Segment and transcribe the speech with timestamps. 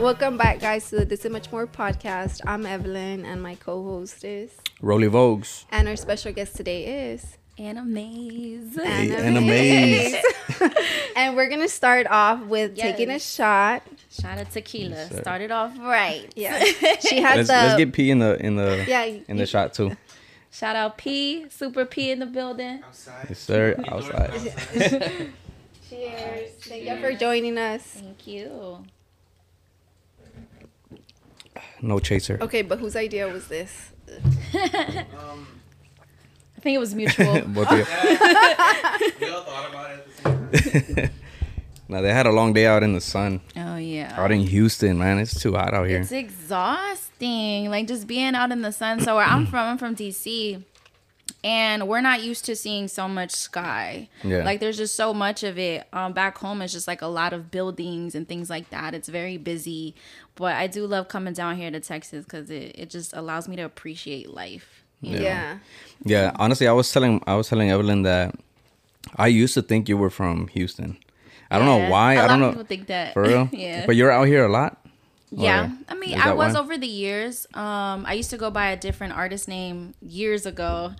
[0.00, 2.40] Welcome back, guys, to the This Is Much More podcast.
[2.46, 5.66] I'm Evelyn, and my co-host is, Roly Vogues.
[5.70, 8.82] and our special guest today is Anna Mvze.
[8.82, 10.20] Hey, Anna Anna Mvze.
[10.48, 10.74] Mvze.
[11.16, 12.86] and we're gonna start off with Yes.
[12.96, 13.82] taking a shot.
[14.10, 14.90] Shot of tequila.
[14.96, 15.20] Yes, sir.
[15.20, 16.32] Started off right.
[16.36, 16.58] Yeah,
[17.00, 19.74] she has Let's, the let's get P in the in the yeah in the shot
[19.74, 19.96] too.
[20.50, 22.82] Shout out P, Super P in the building.
[23.28, 23.76] Yes, sir.
[23.86, 24.32] Outside.
[25.90, 26.50] Cheers!
[26.60, 27.82] Thank you for joining us.
[27.82, 28.84] Thank you.
[31.82, 32.38] No chaser.
[32.40, 33.90] Okay, but whose idea was this?
[34.54, 35.04] I
[36.60, 37.40] think it was mutual.
[37.42, 37.84] Both of you.
[37.84, 41.10] Thought about it at the same time.
[41.88, 43.40] now they had a long day out in the sun.
[43.56, 44.14] oh yeah.
[44.18, 45.18] Out in Houston, man.
[45.18, 46.00] It's too hot out here.
[46.00, 47.70] It's exhausting.
[47.70, 49.00] Like just being out in the sun.
[49.00, 50.62] So where I'm from, I'm from DC.
[51.42, 54.08] And we're not used to seeing so much sky.
[54.22, 54.44] Yeah.
[54.44, 55.86] Like there's just so much of it.
[55.92, 58.94] Um back home it's just like a lot of buildings and things like that.
[58.94, 59.94] It's very busy.
[60.34, 63.56] But I do love coming down here to Texas because it, it just allows me
[63.56, 64.84] to appreciate life.
[65.00, 65.22] you know?
[65.22, 65.58] Yeah.
[66.04, 68.34] Yeah, honestly, I was telling I was telling Evelyn that
[69.16, 70.98] I used to think you were from Houston.
[71.50, 72.14] I don't know why.
[72.14, 73.12] A I lot don't of know people think that.
[73.14, 73.48] for real.
[73.52, 73.84] yeah.
[73.86, 74.78] But you're out here a lot.
[75.30, 75.66] yeah.
[75.66, 76.60] Or I mean, I was why?
[76.60, 77.46] over the years.
[77.54, 80.92] Um, I used to go by a different artist name years ago,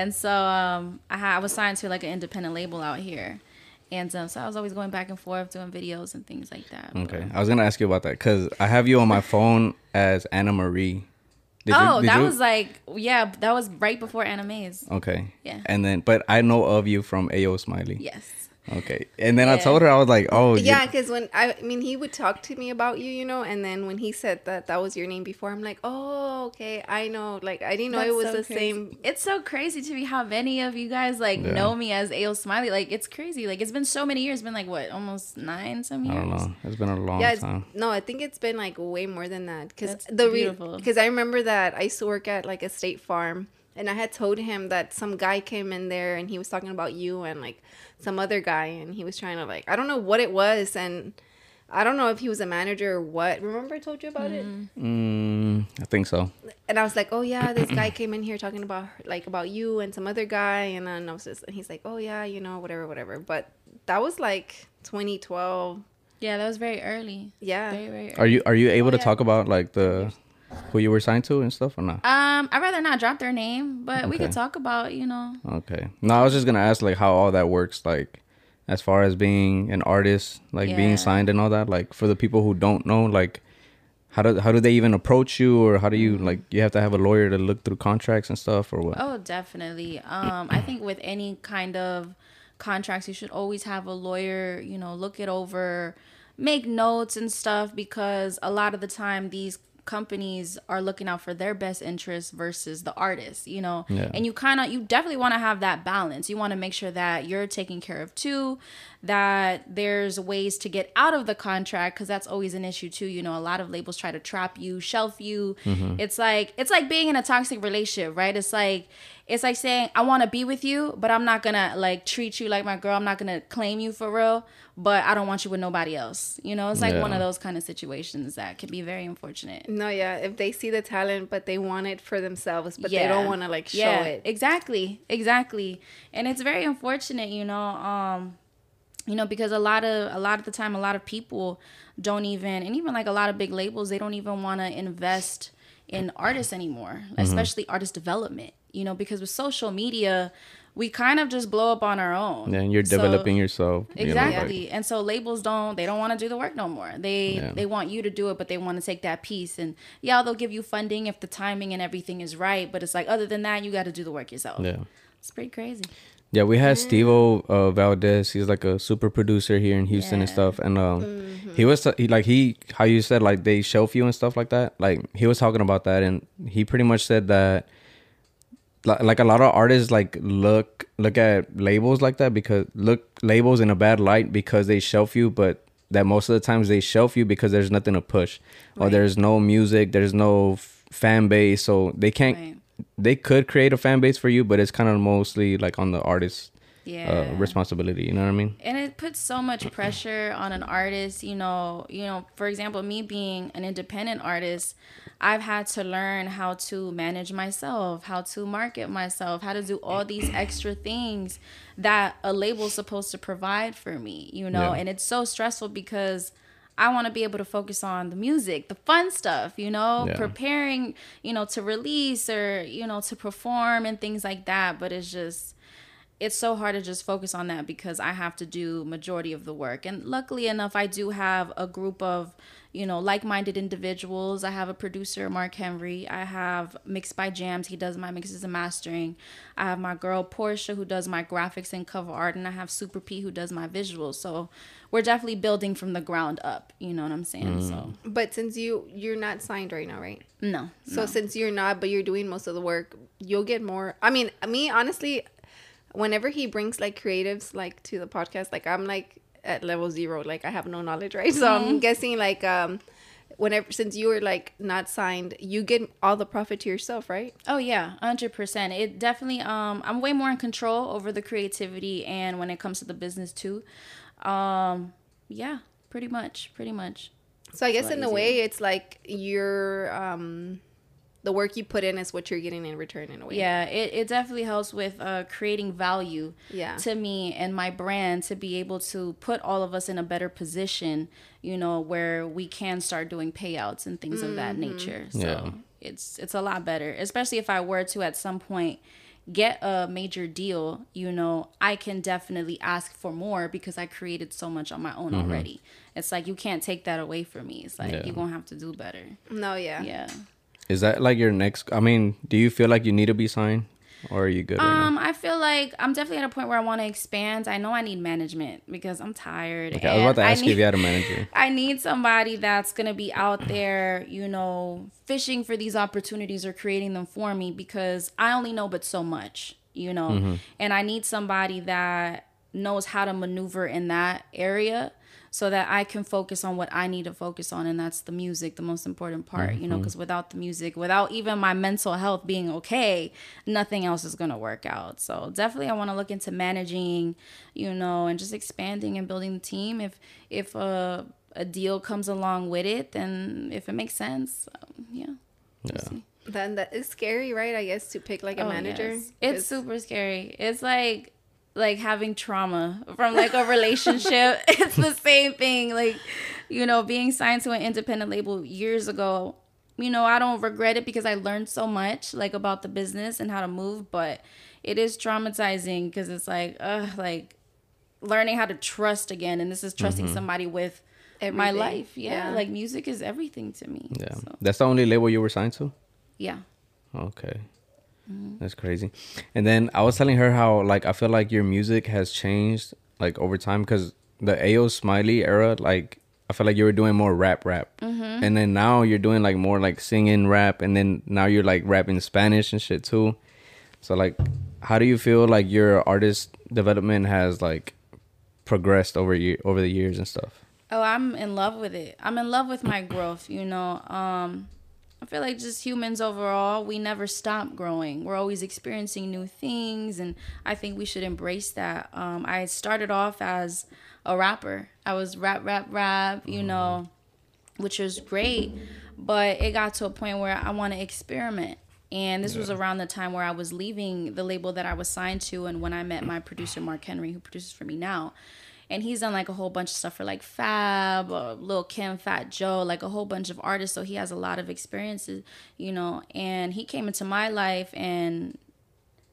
[0.00, 3.40] and so um, I, I was signed to like an independent label out here,
[3.92, 6.68] and um, so I was always going back and forth doing videos and things like
[6.70, 6.92] that.
[6.96, 9.74] Okay, I was gonna ask you about that because I have you on my phone
[9.94, 11.04] as Anna Marie.
[11.66, 14.90] Did you- oh, did that you- was like yeah, that was right before Anna Mvze.
[14.90, 15.32] okay.
[15.44, 15.60] Yeah.
[15.66, 17.98] And then, but I know of you from Ao Smiley.
[18.00, 18.48] Yes.
[18.72, 19.06] Okay.
[19.18, 21.80] And then I told her I was like, oh Yeah, because when I, I mean,
[21.80, 24.68] he would talk to me about you, you know, and then when he said that
[24.68, 27.40] that was your name before, I'm like, oh, okay, I know.
[27.42, 28.60] Like, I didn't know it was so the crazy.
[28.60, 28.96] same.
[29.02, 31.52] It's so crazy to me how many of you guys like Yeah.
[31.52, 32.70] know me as Ale Smiley.
[32.70, 33.46] Like it's crazy.
[33.46, 34.34] Like it's been so many years.
[34.34, 36.16] It's been like what, almost nine some years.
[36.16, 36.42] I years.
[36.42, 36.56] don't know.
[36.64, 37.64] It's been a long Yeah, time.
[37.74, 39.68] no, I think it's been like way more than that.
[39.68, 40.76] Because That's the beautiful.
[40.76, 43.94] because I remember that I used to work at like a state farm, and I
[43.94, 47.22] had told him that some guy came in there and he was talking about you
[47.22, 47.62] and like
[47.98, 50.76] some other guy, and he was trying to like I don't know what it was,
[50.76, 51.12] and
[51.72, 53.40] I don't know if he was a manager or what.
[53.40, 54.44] Remember I told you about it?
[54.76, 56.30] Mm, I think so.
[56.68, 59.50] and I was like, "Oh yeah, this guy came in here talking about like about
[59.50, 62.24] you and some other guy," and then I was just, and he's like, "Oh yeah,
[62.24, 63.52] you know, whatever, whatever." But
[63.86, 65.80] that was like 2012.
[66.20, 67.32] Yeah, that was very early.
[67.40, 68.16] Yeah, Very, very early.
[68.16, 69.04] Are you are you able to yeah.
[69.04, 70.12] talk about like the
[70.72, 71.96] who you were signed to and stuff or not?
[72.04, 75.34] Um, I'd rather not drop their name, but we could talk about, you know.
[75.48, 75.88] Okay.
[76.00, 78.20] No, I was just gonna ask like how all that works, like
[78.68, 80.76] as far as being an artist, like Yeah.
[80.76, 81.68] being signed and all that.
[81.68, 83.42] Like for the people who don't know, like
[84.10, 86.72] how do how do they even approach you, or how do you like you have
[86.72, 88.96] to have a lawyer to look through contracts and stuff, or what?
[88.98, 89.98] Oh, definitely.
[90.00, 92.14] Um, I think with any kind of
[92.58, 95.94] contracts, you should always have a lawyer, you know, look it over,
[96.36, 99.58] make notes and stuff because a lot of the time these
[99.90, 103.84] companies are looking out for their best interests versus the artist, you know.
[103.88, 104.08] Yeah.
[104.14, 106.30] And you kind of you definitely want to have that balance.
[106.30, 108.60] You want to make sure that you're taken care of too,
[109.02, 113.06] that there's ways to get out of the contract cuz that's always an issue too.
[113.06, 115.56] You know, a lot of labels try to trap you, shelf you.
[115.98, 118.36] It's like it's like being in a toxic relationship, right?
[118.36, 118.88] It's like
[119.30, 122.04] it's like saying I want to be with you, but I'm not going to like
[122.04, 122.96] treat you like my girl.
[122.96, 124.44] I'm not going to claim you for real,
[124.76, 126.40] but I don't want you with nobody else.
[126.42, 129.68] You know, it's like one of those kind of situations that can be very unfortunate.
[129.68, 130.16] No, yeah.
[130.16, 133.42] If they see the talent, but they want it for themselves, but they don't want
[133.42, 134.22] to like show it.
[134.24, 135.80] Exactly, exactly.
[136.12, 138.36] And it's very unfortunate, you know, um,
[139.10, 141.60] you know, because a lot of a lot of the time, a lot of people
[142.00, 144.68] don't even, and even like a lot of big labels, they don't even want to
[144.84, 145.50] invest
[145.88, 147.20] in artists anymore, Mm-hmm.
[147.26, 148.52] especially artist development.
[148.72, 150.32] You know, because with social media,
[150.76, 152.52] we kind of just blow up on our own.
[152.52, 153.86] Yeah, and you're So- developing yourself.
[153.96, 154.70] you know, like- Exactly.
[154.70, 156.92] and so labels don't they don't want to do the work no more.
[156.96, 157.52] They Yeah.
[157.58, 159.58] they want you to do it, but they want to take that piece.
[159.62, 159.74] And
[160.08, 162.66] yeah, they'll give you funding if the timing and everything is right.
[162.72, 164.60] But it's like other than that, you got to do the work yourself.
[164.64, 164.84] yeah.
[165.18, 165.82] It's pretty crazy.
[166.32, 168.30] Yeah, we had Stevo uh, Valdez.
[168.30, 170.60] He's like a super producer here in Houston and stuff.
[170.60, 171.02] And um,
[171.56, 174.50] he was he, like he how you said like they shelf you and stuff like
[174.50, 174.74] that.
[174.78, 177.68] Like he was talking about that, and he pretty much said that
[178.84, 183.04] li- like a lot of artists like look look at labels like that because look
[183.22, 186.68] labels in a bad light because they shelf you, but that most of the times
[186.68, 188.38] they shelf you because there's nothing to push
[188.76, 192.36] or there's no music, there's no f- fan base, so they can't.
[192.38, 192.56] Right.
[192.98, 195.92] They could create a fan base for you, but it's kind of mostly like on
[195.92, 196.52] the artist
[196.84, 197.10] Yeah.
[197.10, 198.04] uh, responsibility.
[198.04, 198.56] You know what I mean?
[198.60, 202.82] and it puts so much pressure on an artist you know you know for example
[202.82, 204.74] me being an independent artist
[205.20, 209.76] i've had to learn how to manage myself how to market myself how to do
[209.82, 211.38] all these extra things
[211.78, 214.78] that a label's supposed to provide for me you know Yeah.
[214.78, 216.32] and it's so stressful because
[216.80, 220.06] I want to be able to focus on the music, the fun stuff, you know,
[220.08, 220.16] Yeah.
[220.16, 224.78] preparing, you know, to release or, you know, to perform and things like that.
[224.80, 225.54] But it's just,
[226.18, 229.44] it's so hard to just focus on that because I have to do majority of
[229.44, 229.84] the work.
[229.86, 232.34] And luckily enough, I do have a group of,
[232.72, 234.44] you know, like-minded individuals.
[234.44, 236.08] I have a producer, Mark Henry.
[236.08, 237.66] I have Mixed by Jams.
[237.66, 239.16] He does my mixes and mastering.
[239.56, 242.70] I have my girl Portia who does my graphics and cover art, and I have
[242.70, 244.16] Super P who does my visuals.
[244.16, 244.50] So
[244.90, 246.72] we're definitely building from the ground up.
[246.78, 247.62] You know what I'm saying?
[247.62, 247.94] So mm.
[248.04, 250.22] But since you you're not signed right now, right?
[250.40, 253.96] no, So since you're not, but you're doing most of the work, you'll get more.
[254.00, 255.26] I mean, me honestly,
[255.92, 260.22] whenever he brings like creatives like to the podcast, like I'm like at level zero,
[260.22, 261.32] like I have no knowledge, right?
[261.32, 262.80] So I'm guessing like um,
[263.36, 267.34] whenever since you were like not signed, you get all the profit to yourself, right?
[267.48, 268.72] Oh yeah, hundred percent.
[268.72, 269.40] It definitely.
[269.40, 272.94] Um, I'm way more in control over the creativity and when it comes to the
[272.94, 273.62] business too.
[274.22, 274.92] Um,
[275.28, 275.58] yeah,
[275.88, 277.12] pretty much, pretty much.
[277.54, 280.60] So I guess in a way, it's like your um,
[281.22, 283.36] the work you put in is what you're getting in return in a way.
[283.36, 286.76] Yeah, it, it definitely helps with uh, creating value Yeah.
[286.78, 290.02] to me and my brand to be able to put all of us in a
[290.02, 291.08] better position,
[291.42, 295.06] you know, where we can start doing payouts and things of that nature.
[295.10, 295.50] So Yeah.
[295.80, 298.78] it's it's a lot better, especially if I were to at some point
[299.30, 304.32] get a major deal, you know, I can definitely ask for more because I created
[304.32, 305.60] so much on my own already.
[305.94, 307.62] It's like you can't take that away from me.
[307.66, 308.04] It's like Yeah.
[308.06, 309.04] you're going to have to do better.
[309.30, 309.82] No, yeah.
[309.82, 310.08] Yeah.
[310.70, 311.72] Is that like your next?
[311.72, 313.64] I mean, do you feel like you need to be signed,
[314.10, 314.58] or are you good?
[314.58, 314.86] right?
[314.86, 317.48] Um, I feel like I'm definitely at a point where I want to expand.
[317.48, 319.74] I know I need management because I'm tired.
[319.74, 321.28] Okay, I was about to ask you if you had a manager.
[321.34, 326.52] I need somebody that's gonna be out there, you know, fishing for these opportunities or
[326.52, 330.34] creating them for me because I only know but so much, you know, Mm-hmm.
[330.60, 334.92] and I need somebody that knows how to maneuver in that area
[335.32, 338.10] so that I can focus on what I need to focus on, and that's the
[338.12, 339.82] music, the most important part, you know, Mm-hmm.
[339.82, 343.12] because without the music, without even my mental health being okay,
[343.46, 344.98] nothing else is gonna work out.
[345.00, 347.14] So definitely, I want to look into managing,
[347.54, 349.80] you know, and just expanding and building the team.
[349.80, 350.00] If
[350.30, 351.06] if a
[351.36, 355.06] a deal comes along with it, then if it makes sense, um, yeah.
[355.62, 356.00] we'll Yeah.
[356.26, 357.54] Then that is scary, right?
[357.54, 358.94] I guess to pick like a Oh, manager.
[358.94, 359.12] yes.
[359.20, 360.34] It's 'Cause- super scary.
[360.40, 361.12] It's like
[361.54, 364.40] like having trauma from like a relationship.
[364.48, 365.74] it's the same thing.
[365.74, 365.96] Like,
[366.48, 369.34] you know, being signed to an independent label years ago.
[369.76, 373.18] You know, I don't regret it because I learned so much like about the business
[373.18, 374.20] and how to move, but
[374.62, 377.34] it is traumatizing because it's like, uh, like
[378.02, 380.82] learning how to trust again, and this is trusting somebody with
[381.20, 381.56] my Everything.
[381.56, 381.96] life.
[381.96, 382.34] Yeah, Yeah.
[382.34, 383.88] like music is everything to me.
[383.98, 385.72] Yeah, So, that's the only label you were signed to.
[386.18, 386.38] yeah.
[386.94, 387.40] Okay.
[388.10, 388.36] Mm-hmm.
[388.40, 388.90] That's crazy.
[389.34, 392.74] And then I was telling her how like I feel like your music has changed
[392.98, 395.98] like over time because the AO Smiley era, like
[396.28, 397.68] I feel like you were doing more rap rap.
[397.80, 398.24] Mm-hmm.
[398.24, 401.62] And then now you're doing like more like singing rap and then now you're like
[401.64, 403.16] rapping Spanish and shit too.
[403.80, 404.16] So like
[404.60, 407.74] how do you feel like your artist development has like
[408.44, 410.44] progressed over year over the years and stuff?
[410.72, 411.98] Oh, I'm in love with it.
[412.00, 413.82] I'm in love with my growth, you know.
[413.86, 414.48] Um
[415.02, 418.04] I feel like just humans overall, we never stop growing.
[418.04, 420.14] We're always experiencing new things and
[420.44, 421.88] I think we should embrace that.
[421.92, 423.66] Um I started off as
[424.04, 424.68] a rapper.
[424.84, 426.88] I was rap rap rap, you know,
[427.56, 428.52] which was great,
[428.98, 431.58] but it got to a point where I want to experiment.
[431.92, 434.88] And this was around the time where I was leaving the label that I was
[434.88, 438.12] signed to and when I met my producer Mark Henry who produces for me now
[438.70, 441.98] and he's done like a whole bunch of stuff for like Fab, uh, Lil Kim,
[441.98, 443.74] Fat Joe, like a whole bunch of artists.
[443.74, 445.22] So he has a lot of experiences,
[445.58, 446.02] you know.
[446.14, 448.38] And he came into my life and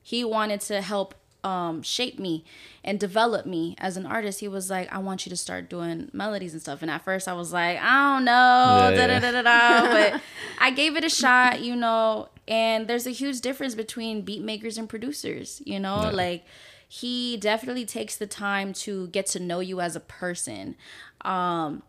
[0.03, 2.43] he wanted to help um, shape me
[2.83, 4.39] and develop me as an artist.
[4.41, 6.81] He was like, I want you to start doing melodies and stuff.
[6.81, 9.19] And at first I was like, I don't know, Yeah, da da yeah.
[9.19, 10.11] da da da.
[10.13, 10.21] But
[10.59, 12.29] I gave it a shot, you know.
[12.47, 16.11] And there's a huge difference between beat makers and producers, you know, Yeah.
[16.11, 16.45] like
[16.87, 20.75] he definitely takes the time to get to know you as a person
[21.21, 21.83] um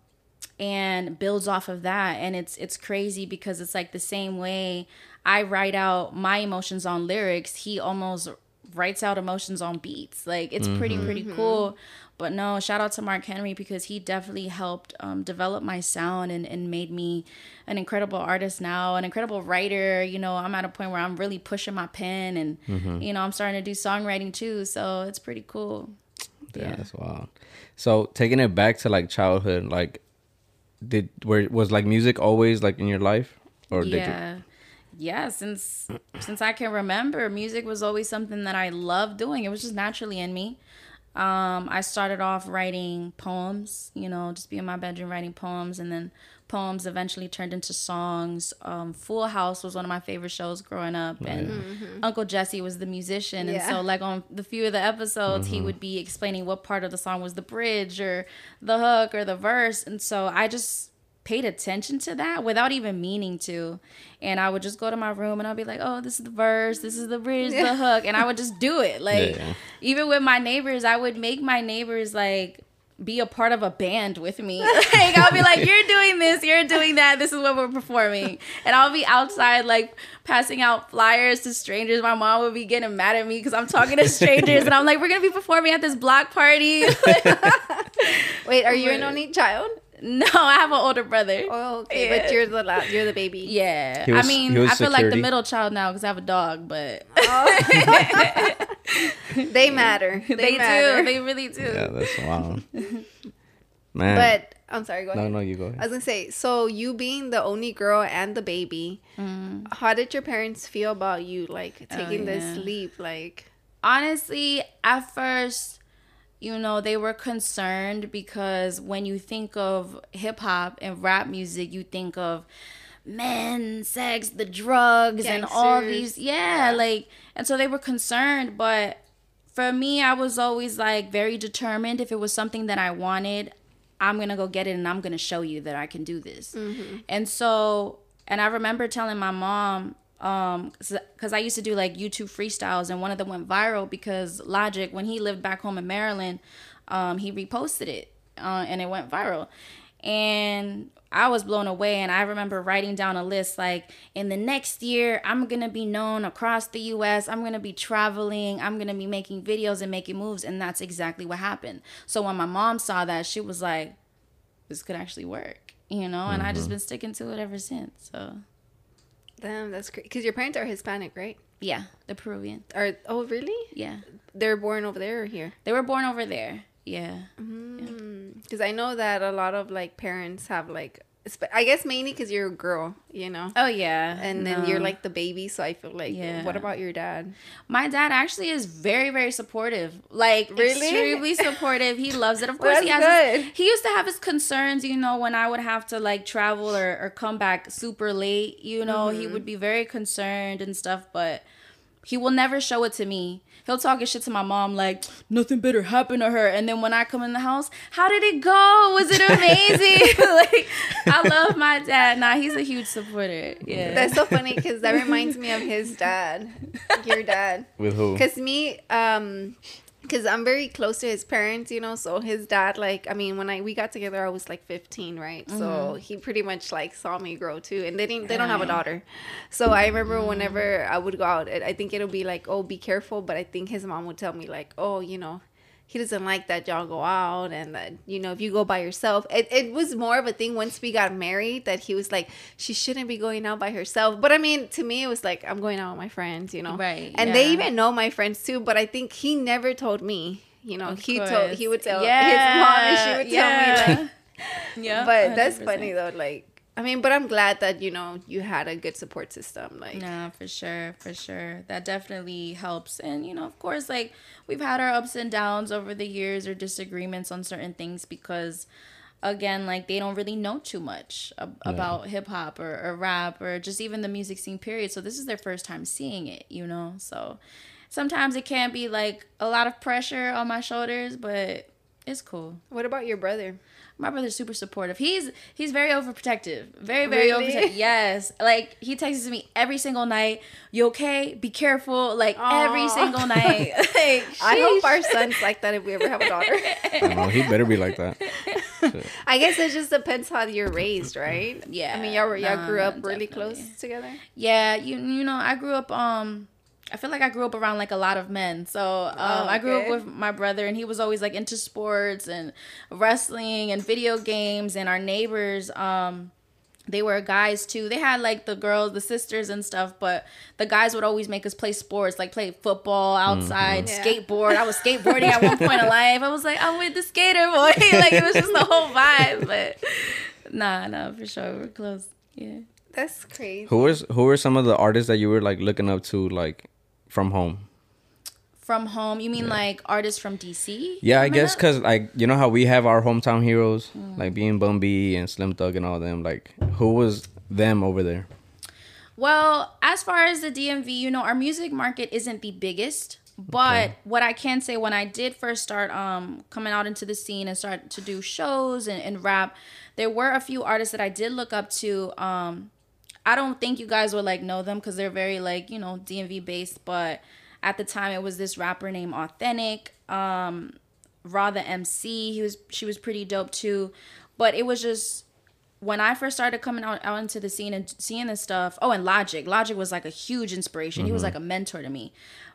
[0.61, 2.17] and builds off of that.
[2.17, 4.89] And it's it's crazy because it's like the same way
[5.25, 8.29] i write out my emotions on lyrics he almost
[8.75, 10.27] writes out emotions on beats.
[10.27, 11.77] Like it's pretty pretty cool
[12.19, 16.31] but no shout out to mark henry because he definitely helped um, develop my sound
[16.33, 17.25] and, and made me
[17.67, 20.03] an incredible artist now an incredible writer.
[20.03, 22.59] You know i'm at a point where i'm really pushing my pen and
[23.03, 24.65] you know i'm starting to do songwriting too.
[24.65, 25.91] So it's pretty cool.
[26.55, 26.77] Yeah, Yeah.
[26.77, 27.29] that's wild.
[27.77, 30.03] So taking it back to like childhood, like
[30.87, 33.39] did where was like music always like in your life,
[33.71, 33.99] or did you?
[33.99, 34.39] yeah.
[35.01, 39.45] Yeah since since i can remember music was always something that i loved doing.
[39.45, 40.59] It was just naturally in me
[41.17, 45.79] Um, I started off writing poems, you know, just be in my bedroom writing poems,
[45.81, 46.13] and then
[46.47, 48.55] poems eventually turned into songs.
[48.63, 51.51] Um, Full House was one of my favorite shows growing up, and
[52.03, 53.69] Uncle Jesse was the musician, and Yeah.
[53.69, 56.91] so like on the few of the episodes, he would be explaining what part of
[56.91, 58.25] the song was the bridge or
[58.63, 60.91] the hook or the verse, and so I just
[61.29, 63.79] paid attention to that without even meaning to.
[64.23, 66.25] And I would just go to my room and I'd be like, oh, this is
[66.25, 68.07] the verse, this is the bridge, the hook.
[68.07, 69.03] And I would just do it.
[69.03, 69.53] Like, Yeah.
[69.83, 72.61] even with my neighbors, I would make my neighbors like,
[73.05, 74.59] be a part of a band with me.
[74.95, 77.21] like I'll be like, "You're doing this, you're doing that.
[77.21, 79.95] This is what we're performing," and I'll be outside like
[80.25, 82.03] passing out flyers to strangers.
[82.03, 84.85] My mom would be getting mad at me because I'm talking to strangers, and I'm
[84.85, 86.83] like, "We're gonna be performing at this block party."
[88.49, 89.71] Wait, are you an only child?
[90.03, 91.45] No, I have an older brother.
[91.51, 92.23] Oh, okay, Yeah.
[92.23, 93.41] but you're the la- you're the baby.
[93.41, 96.23] Yeah, was- I mean, I feel like the middle child now because I have a
[96.23, 98.65] dog, but oh.
[99.35, 100.23] They matter.
[100.29, 100.99] They, they, matter.
[100.99, 101.63] do, they really do.
[101.63, 102.63] Yeah, that's wild.
[103.95, 104.17] Man.
[104.17, 105.05] but I'm sorry.
[105.05, 105.25] Go ahead.
[105.25, 105.79] no, no, you go Ahead.
[105.81, 109.67] I was gonna say, so you being the only girl and the baby, mm.
[109.73, 112.65] how did your parents feel about you like taking this oh, yeah.
[112.65, 112.99] leap?
[112.99, 113.51] Like,
[113.83, 115.78] honestly, at first,
[116.41, 121.73] you know, they were concerned because when you think of hip hop and rap music,
[121.73, 122.45] you think of
[123.05, 126.17] men, sex, the drugs, and all these.
[126.19, 128.57] Yeah, like, and so they were concerned.
[128.57, 128.99] But
[129.53, 132.01] for me, I was always like very determined.
[132.01, 133.53] If it was something that I wanted,
[134.01, 136.05] I'm going to go get it and I'm going to show you that I can
[136.05, 136.55] do this.
[136.55, 136.99] Mm-hmm.
[137.09, 141.97] And so, and I remember telling my mom, um, because I used to do like
[141.97, 145.79] YouTube freestyles, and one of them went viral because Logic, when he lived back home
[145.79, 146.41] in Maryland,
[146.89, 149.49] um, he reposted it, uh, and it went viral,
[150.01, 151.97] and I was blown away.
[151.97, 155.87] And I remember writing down a list like, in the next year, I'm gonna be
[155.87, 157.29] known across the U.S.
[157.29, 158.61] I'm gonna be traveling.
[158.61, 161.83] I'm gonna be making videos and making moves, and that's exactly what happened.
[162.07, 163.95] So when my mom saw that, she was like,
[164.69, 168.11] "This could actually work." You know, and I just been sticking to it ever since.
[168.13, 168.37] So
[169.41, 170.05] damn, that's crazy.
[170.05, 171.37] Because your parents are Hispanic, right?
[171.61, 172.65] yeah, the Peruvian.
[172.75, 173.57] Are oh really?
[173.73, 173.97] Yeah.
[174.35, 175.53] They're born over there or here?
[175.65, 176.65] They were born over there.
[176.85, 177.23] Yeah.
[177.41, 181.01] Mm, because I know that a lot of like parents have like,
[181.53, 183.53] I guess mainly because you're a girl, you know.
[183.55, 184.19] Oh yeah.
[184.19, 186.15] And then you're like the baby, so I feel like.
[186.15, 186.43] Yeah.
[186.43, 187.35] What about your dad?
[187.69, 189.93] my dad actually is very very supportive.
[190.11, 190.71] Like Really?
[190.73, 191.99] extremely supportive.
[191.99, 192.49] He loves it.
[192.49, 195.35] Of course he That's has his- he used to have his concerns, you know, when
[195.35, 199.21] I would have to like travel or, or come back super late, you know, Mm-hmm.
[199.21, 201.43] he would be very concerned and stuff, but
[202.05, 203.43] he will never show it to me.
[203.67, 206.81] He'll talk his shit to my mom like nothing better happened to her, and then
[206.81, 208.93] when I come in the house, how did it go?
[208.95, 210.17] Was it amazing?
[210.19, 210.69] like
[211.07, 212.19] I love my dad.
[212.19, 213.55] Nah, he's a huge supporter.
[213.67, 213.95] Yeah.
[213.95, 216.51] That's so funny because that reminds me of his dad,
[217.05, 217.67] your dad.
[217.77, 218.15] With who?
[218.15, 219.57] Because me, um,
[220.03, 221.95] because I'm very close to his parents, you know.
[221.95, 225.19] So his dad, like, I mean, when I we got together, I was like 15,
[225.19, 225.49] right?
[225.51, 225.99] So Mm-hmm.
[225.99, 228.67] he pretty much like saw me grow too, and they didn't, they don't have a
[228.67, 229.03] daughter.
[229.51, 230.29] So I remember Mm.
[230.29, 233.23] whenever I would go out, I think it'll be like, oh, be careful.
[233.23, 235.41] But I think his mom would tell me like, oh, you know.
[235.91, 238.81] He doesn't like that y'all go out and that you know if you go by
[238.81, 239.27] yourself.
[239.31, 242.29] It, it was more of a thing once we got married that he was like
[242.59, 244.21] she shouldn't be going out by herself.
[244.21, 246.63] But I mean to me it was like I'm going out with my friends, you
[246.63, 246.77] know.
[246.77, 250.45] Right, And they even know my friends too, but I think he never told me.
[250.63, 252.29] You know, Of he told he would tell yeah.
[252.29, 254.11] his mom, and she would tell me like.
[254.77, 255.05] yeah.
[255.07, 255.65] But that's 100%.
[255.65, 256.13] funny though.
[256.15, 256.48] Like,
[256.79, 259.81] I mean, but I'm glad that you know you had a good support system.
[259.81, 261.65] Like, No, for sure, for sure.
[261.67, 263.01] That definitely helps.
[263.01, 264.13] And, you know, of course, like
[264.47, 268.69] we've had our ups and downs over the years or disagreements on certain things because,
[269.25, 273.41] again, like they don't really know too much ab- about hip hop or, or rap
[273.41, 274.93] or just even the music scene, period.
[274.93, 276.95] So this is their first time seeing it, you know?
[276.99, 277.41] So
[277.89, 281.69] sometimes it can be like a lot of pressure on my shoulders, but
[282.07, 282.61] it's cool.
[282.69, 283.59] what about your brother?
[284.01, 284.99] My brother's super supportive.
[284.99, 286.67] He's he's very overprotective.
[286.79, 287.53] Very very Really?
[287.53, 287.77] overprotective.
[287.77, 290.41] Yes, like he texts me every single night.
[290.71, 291.35] You okay?
[291.35, 292.15] Be careful.
[292.17, 293.73] Like every single night.
[293.77, 296.57] like, I hope our son's like that if we ever have a daughter.
[297.03, 298.17] I know, he better be like that.
[299.27, 301.63] I guess it just depends how you're raised, right?
[301.69, 303.55] Yeah, I mean, y'all were, y'all nah, grew up really definitely.
[303.57, 304.13] close together.
[304.37, 306.49] Yeah, you you know I grew up um.
[306.91, 308.65] I feel like I grew up around like a lot of men.
[308.67, 311.57] So um, Oh, I grew up with my brother, and he was always like into
[311.57, 312.53] sports and
[312.91, 314.75] wrestling and video games.
[314.77, 316.31] And our neighbors, um,
[316.87, 317.91] they were guys too.
[317.91, 320.27] They had like the girls, the sisters and stuff, but
[320.57, 324.03] the guys would always make us play sports, like play football outside, Yeah.
[324.03, 324.57] skateboard.
[324.57, 326.23] I was skateboarding at one point in life.
[326.23, 327.55] I was like, I'm with the skater boy.
[327.99, 329.47] like it was just the whole vibe.
[329.47, 329.85] But
[330.51, 332.07] nah, nah, for sure, we're close.
[332.35, 332.61] Yeah.
[332.95, 333.67] That's crazy.
[333.67, 336.29] Who was who were some of the artists that you were like looking up to
[336.31, 336.71] like
[337.09, 337.59] from home?
[338.61, 340.99] From home, you mean like artists from DC?
[341.01, 344.19] Yeah, I guess because like you know how we have our hometown heroes, Mm.
[344.19, 346.23] like being Bun B and Slim Thug and all them.
[346.23, 348.27] Like, who was them over there?
[349.17, 353.93] Well, as far as the DMV, you know, our music market isn't the biggest, but
[354.05, 357.49] what I can say when I did first start um coming out into the scene
[357.49, 359.57] and start to do shows and, and rap,
[359.97, 362.13] there were a few artists that I did look up to.
[362.23, 362.71] Um
[363.29, 366.01] I don't think you guys would like know them because they're very like, you know,
[366.03, 367.21] DMV based, but
[367.63, 369.95] at the time it was this rapper named Authentic.
[370.09, 370.73] Um
[371.25, 373.93] Raw the MC, he was she was pretty dope too.
[374.39, 375.27] But it was just
[375.81, 378.93] when I first started coming out, out into the scene and seeing this stuff, oh,
[378.93, 379.47] and Logic.
[379.47, 381.05] Logic was like a huge inspiration.
[381.05, 382.15] He was like a mentor to me.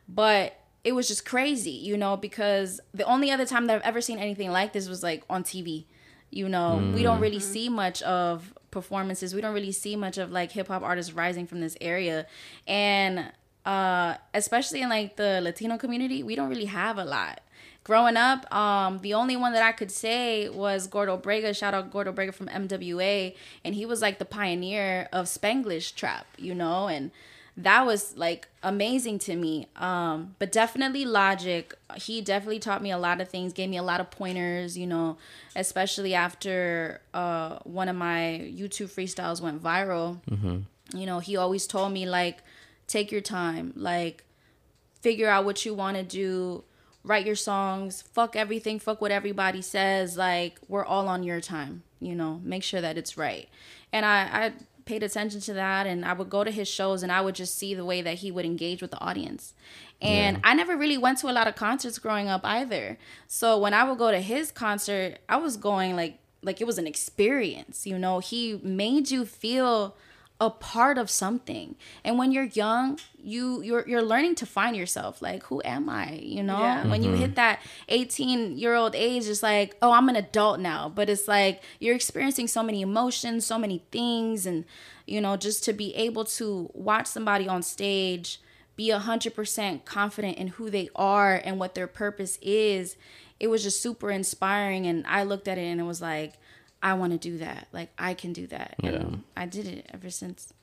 [0.09, 4.01] But it was just crazy, you know, because the only other time that I've ever
[4.01, 5.85] seen anything like this was like on TV.
[6.31, 9.33] You know, we don't really see much of performances.
[9.33, 12.25] We don't really see much of like hip hop artists rising from this area.
[12.67, 13.31] And
[13.65, 17.39] uh especially in like the Latino community, we don't really have a lot
[17.83, 21.55] growing up, um, the only one that I could say was Gordo Brega.
[21.55, 26.25] Shout out Gordo Brega from MWA, and he was like the pioneer of Spanglish trap,
[26.37, 27.11] you know, and
[27.55, 29.67] that was like amazing to me.
[29.75, 33.83] Um, but definitely Logic, he definitely taught me a lot of things, gave me a
[33.83, 35.17] lot of pointers, you know,
[35.55, 40.19] especially after uh, one of my YouTube freestyles went viral.
[40.97, 42.39] You know, he always told me like,
[42.87, 44.23] take your time, like
[45.01, 46.63] figure out what you want to do.
[47.03, 48.01] Write your songs.
[48.01, 48.79] Fuck everything.
[48.79, 50.17] Fuck what everybody says.
[50.17, 52.41] Like we're all on your time you know.
[52.43, 53.49] Make sure that it's right.
[53.91, 54.53] And i i
[54.85, 57.55] paid attention to that and i would go to his shows and i would just
[57.55, 59.53] see the way that he would engage with the audience.
[60.01, 62.97] And i never really went to a lot of concerts growing up either.
[63.27, 66.77] So when i would go to his concert i was going like like it was
[66.77, 68.19] an experience you know?
[68.19, 69.95] He made you feel
[70.43, 71.75] a part of something.
[72.03, 75.21] And when you're young you you're you're learning to find yourself.
[75.21, 76.19] Like who am i?
[76.21, 76.59] You know?
[76.59, 76.87] Yeah.
[76.87, 77.21] when you mm-hmm.
[77.21, 80.89] hit that 18 year old age it's like oh i'm an adult now.
[80.89, 84.45] But it's like you're experiencing so many emotions so many things.
[84.45, 84.65] And
[85.07, 88.41] you know just to be able to watch somebody on stage
[88.75, 92.97] be 100% confident in who they are and what their purpose is
[93.39, 94.85] it was just super inspiring.
[94.85, 96.33] And i looked at it and it was like
[96.83, 99.05] i want to do that like i can do that Yeah.
[99.35, 100.53] i did it ever since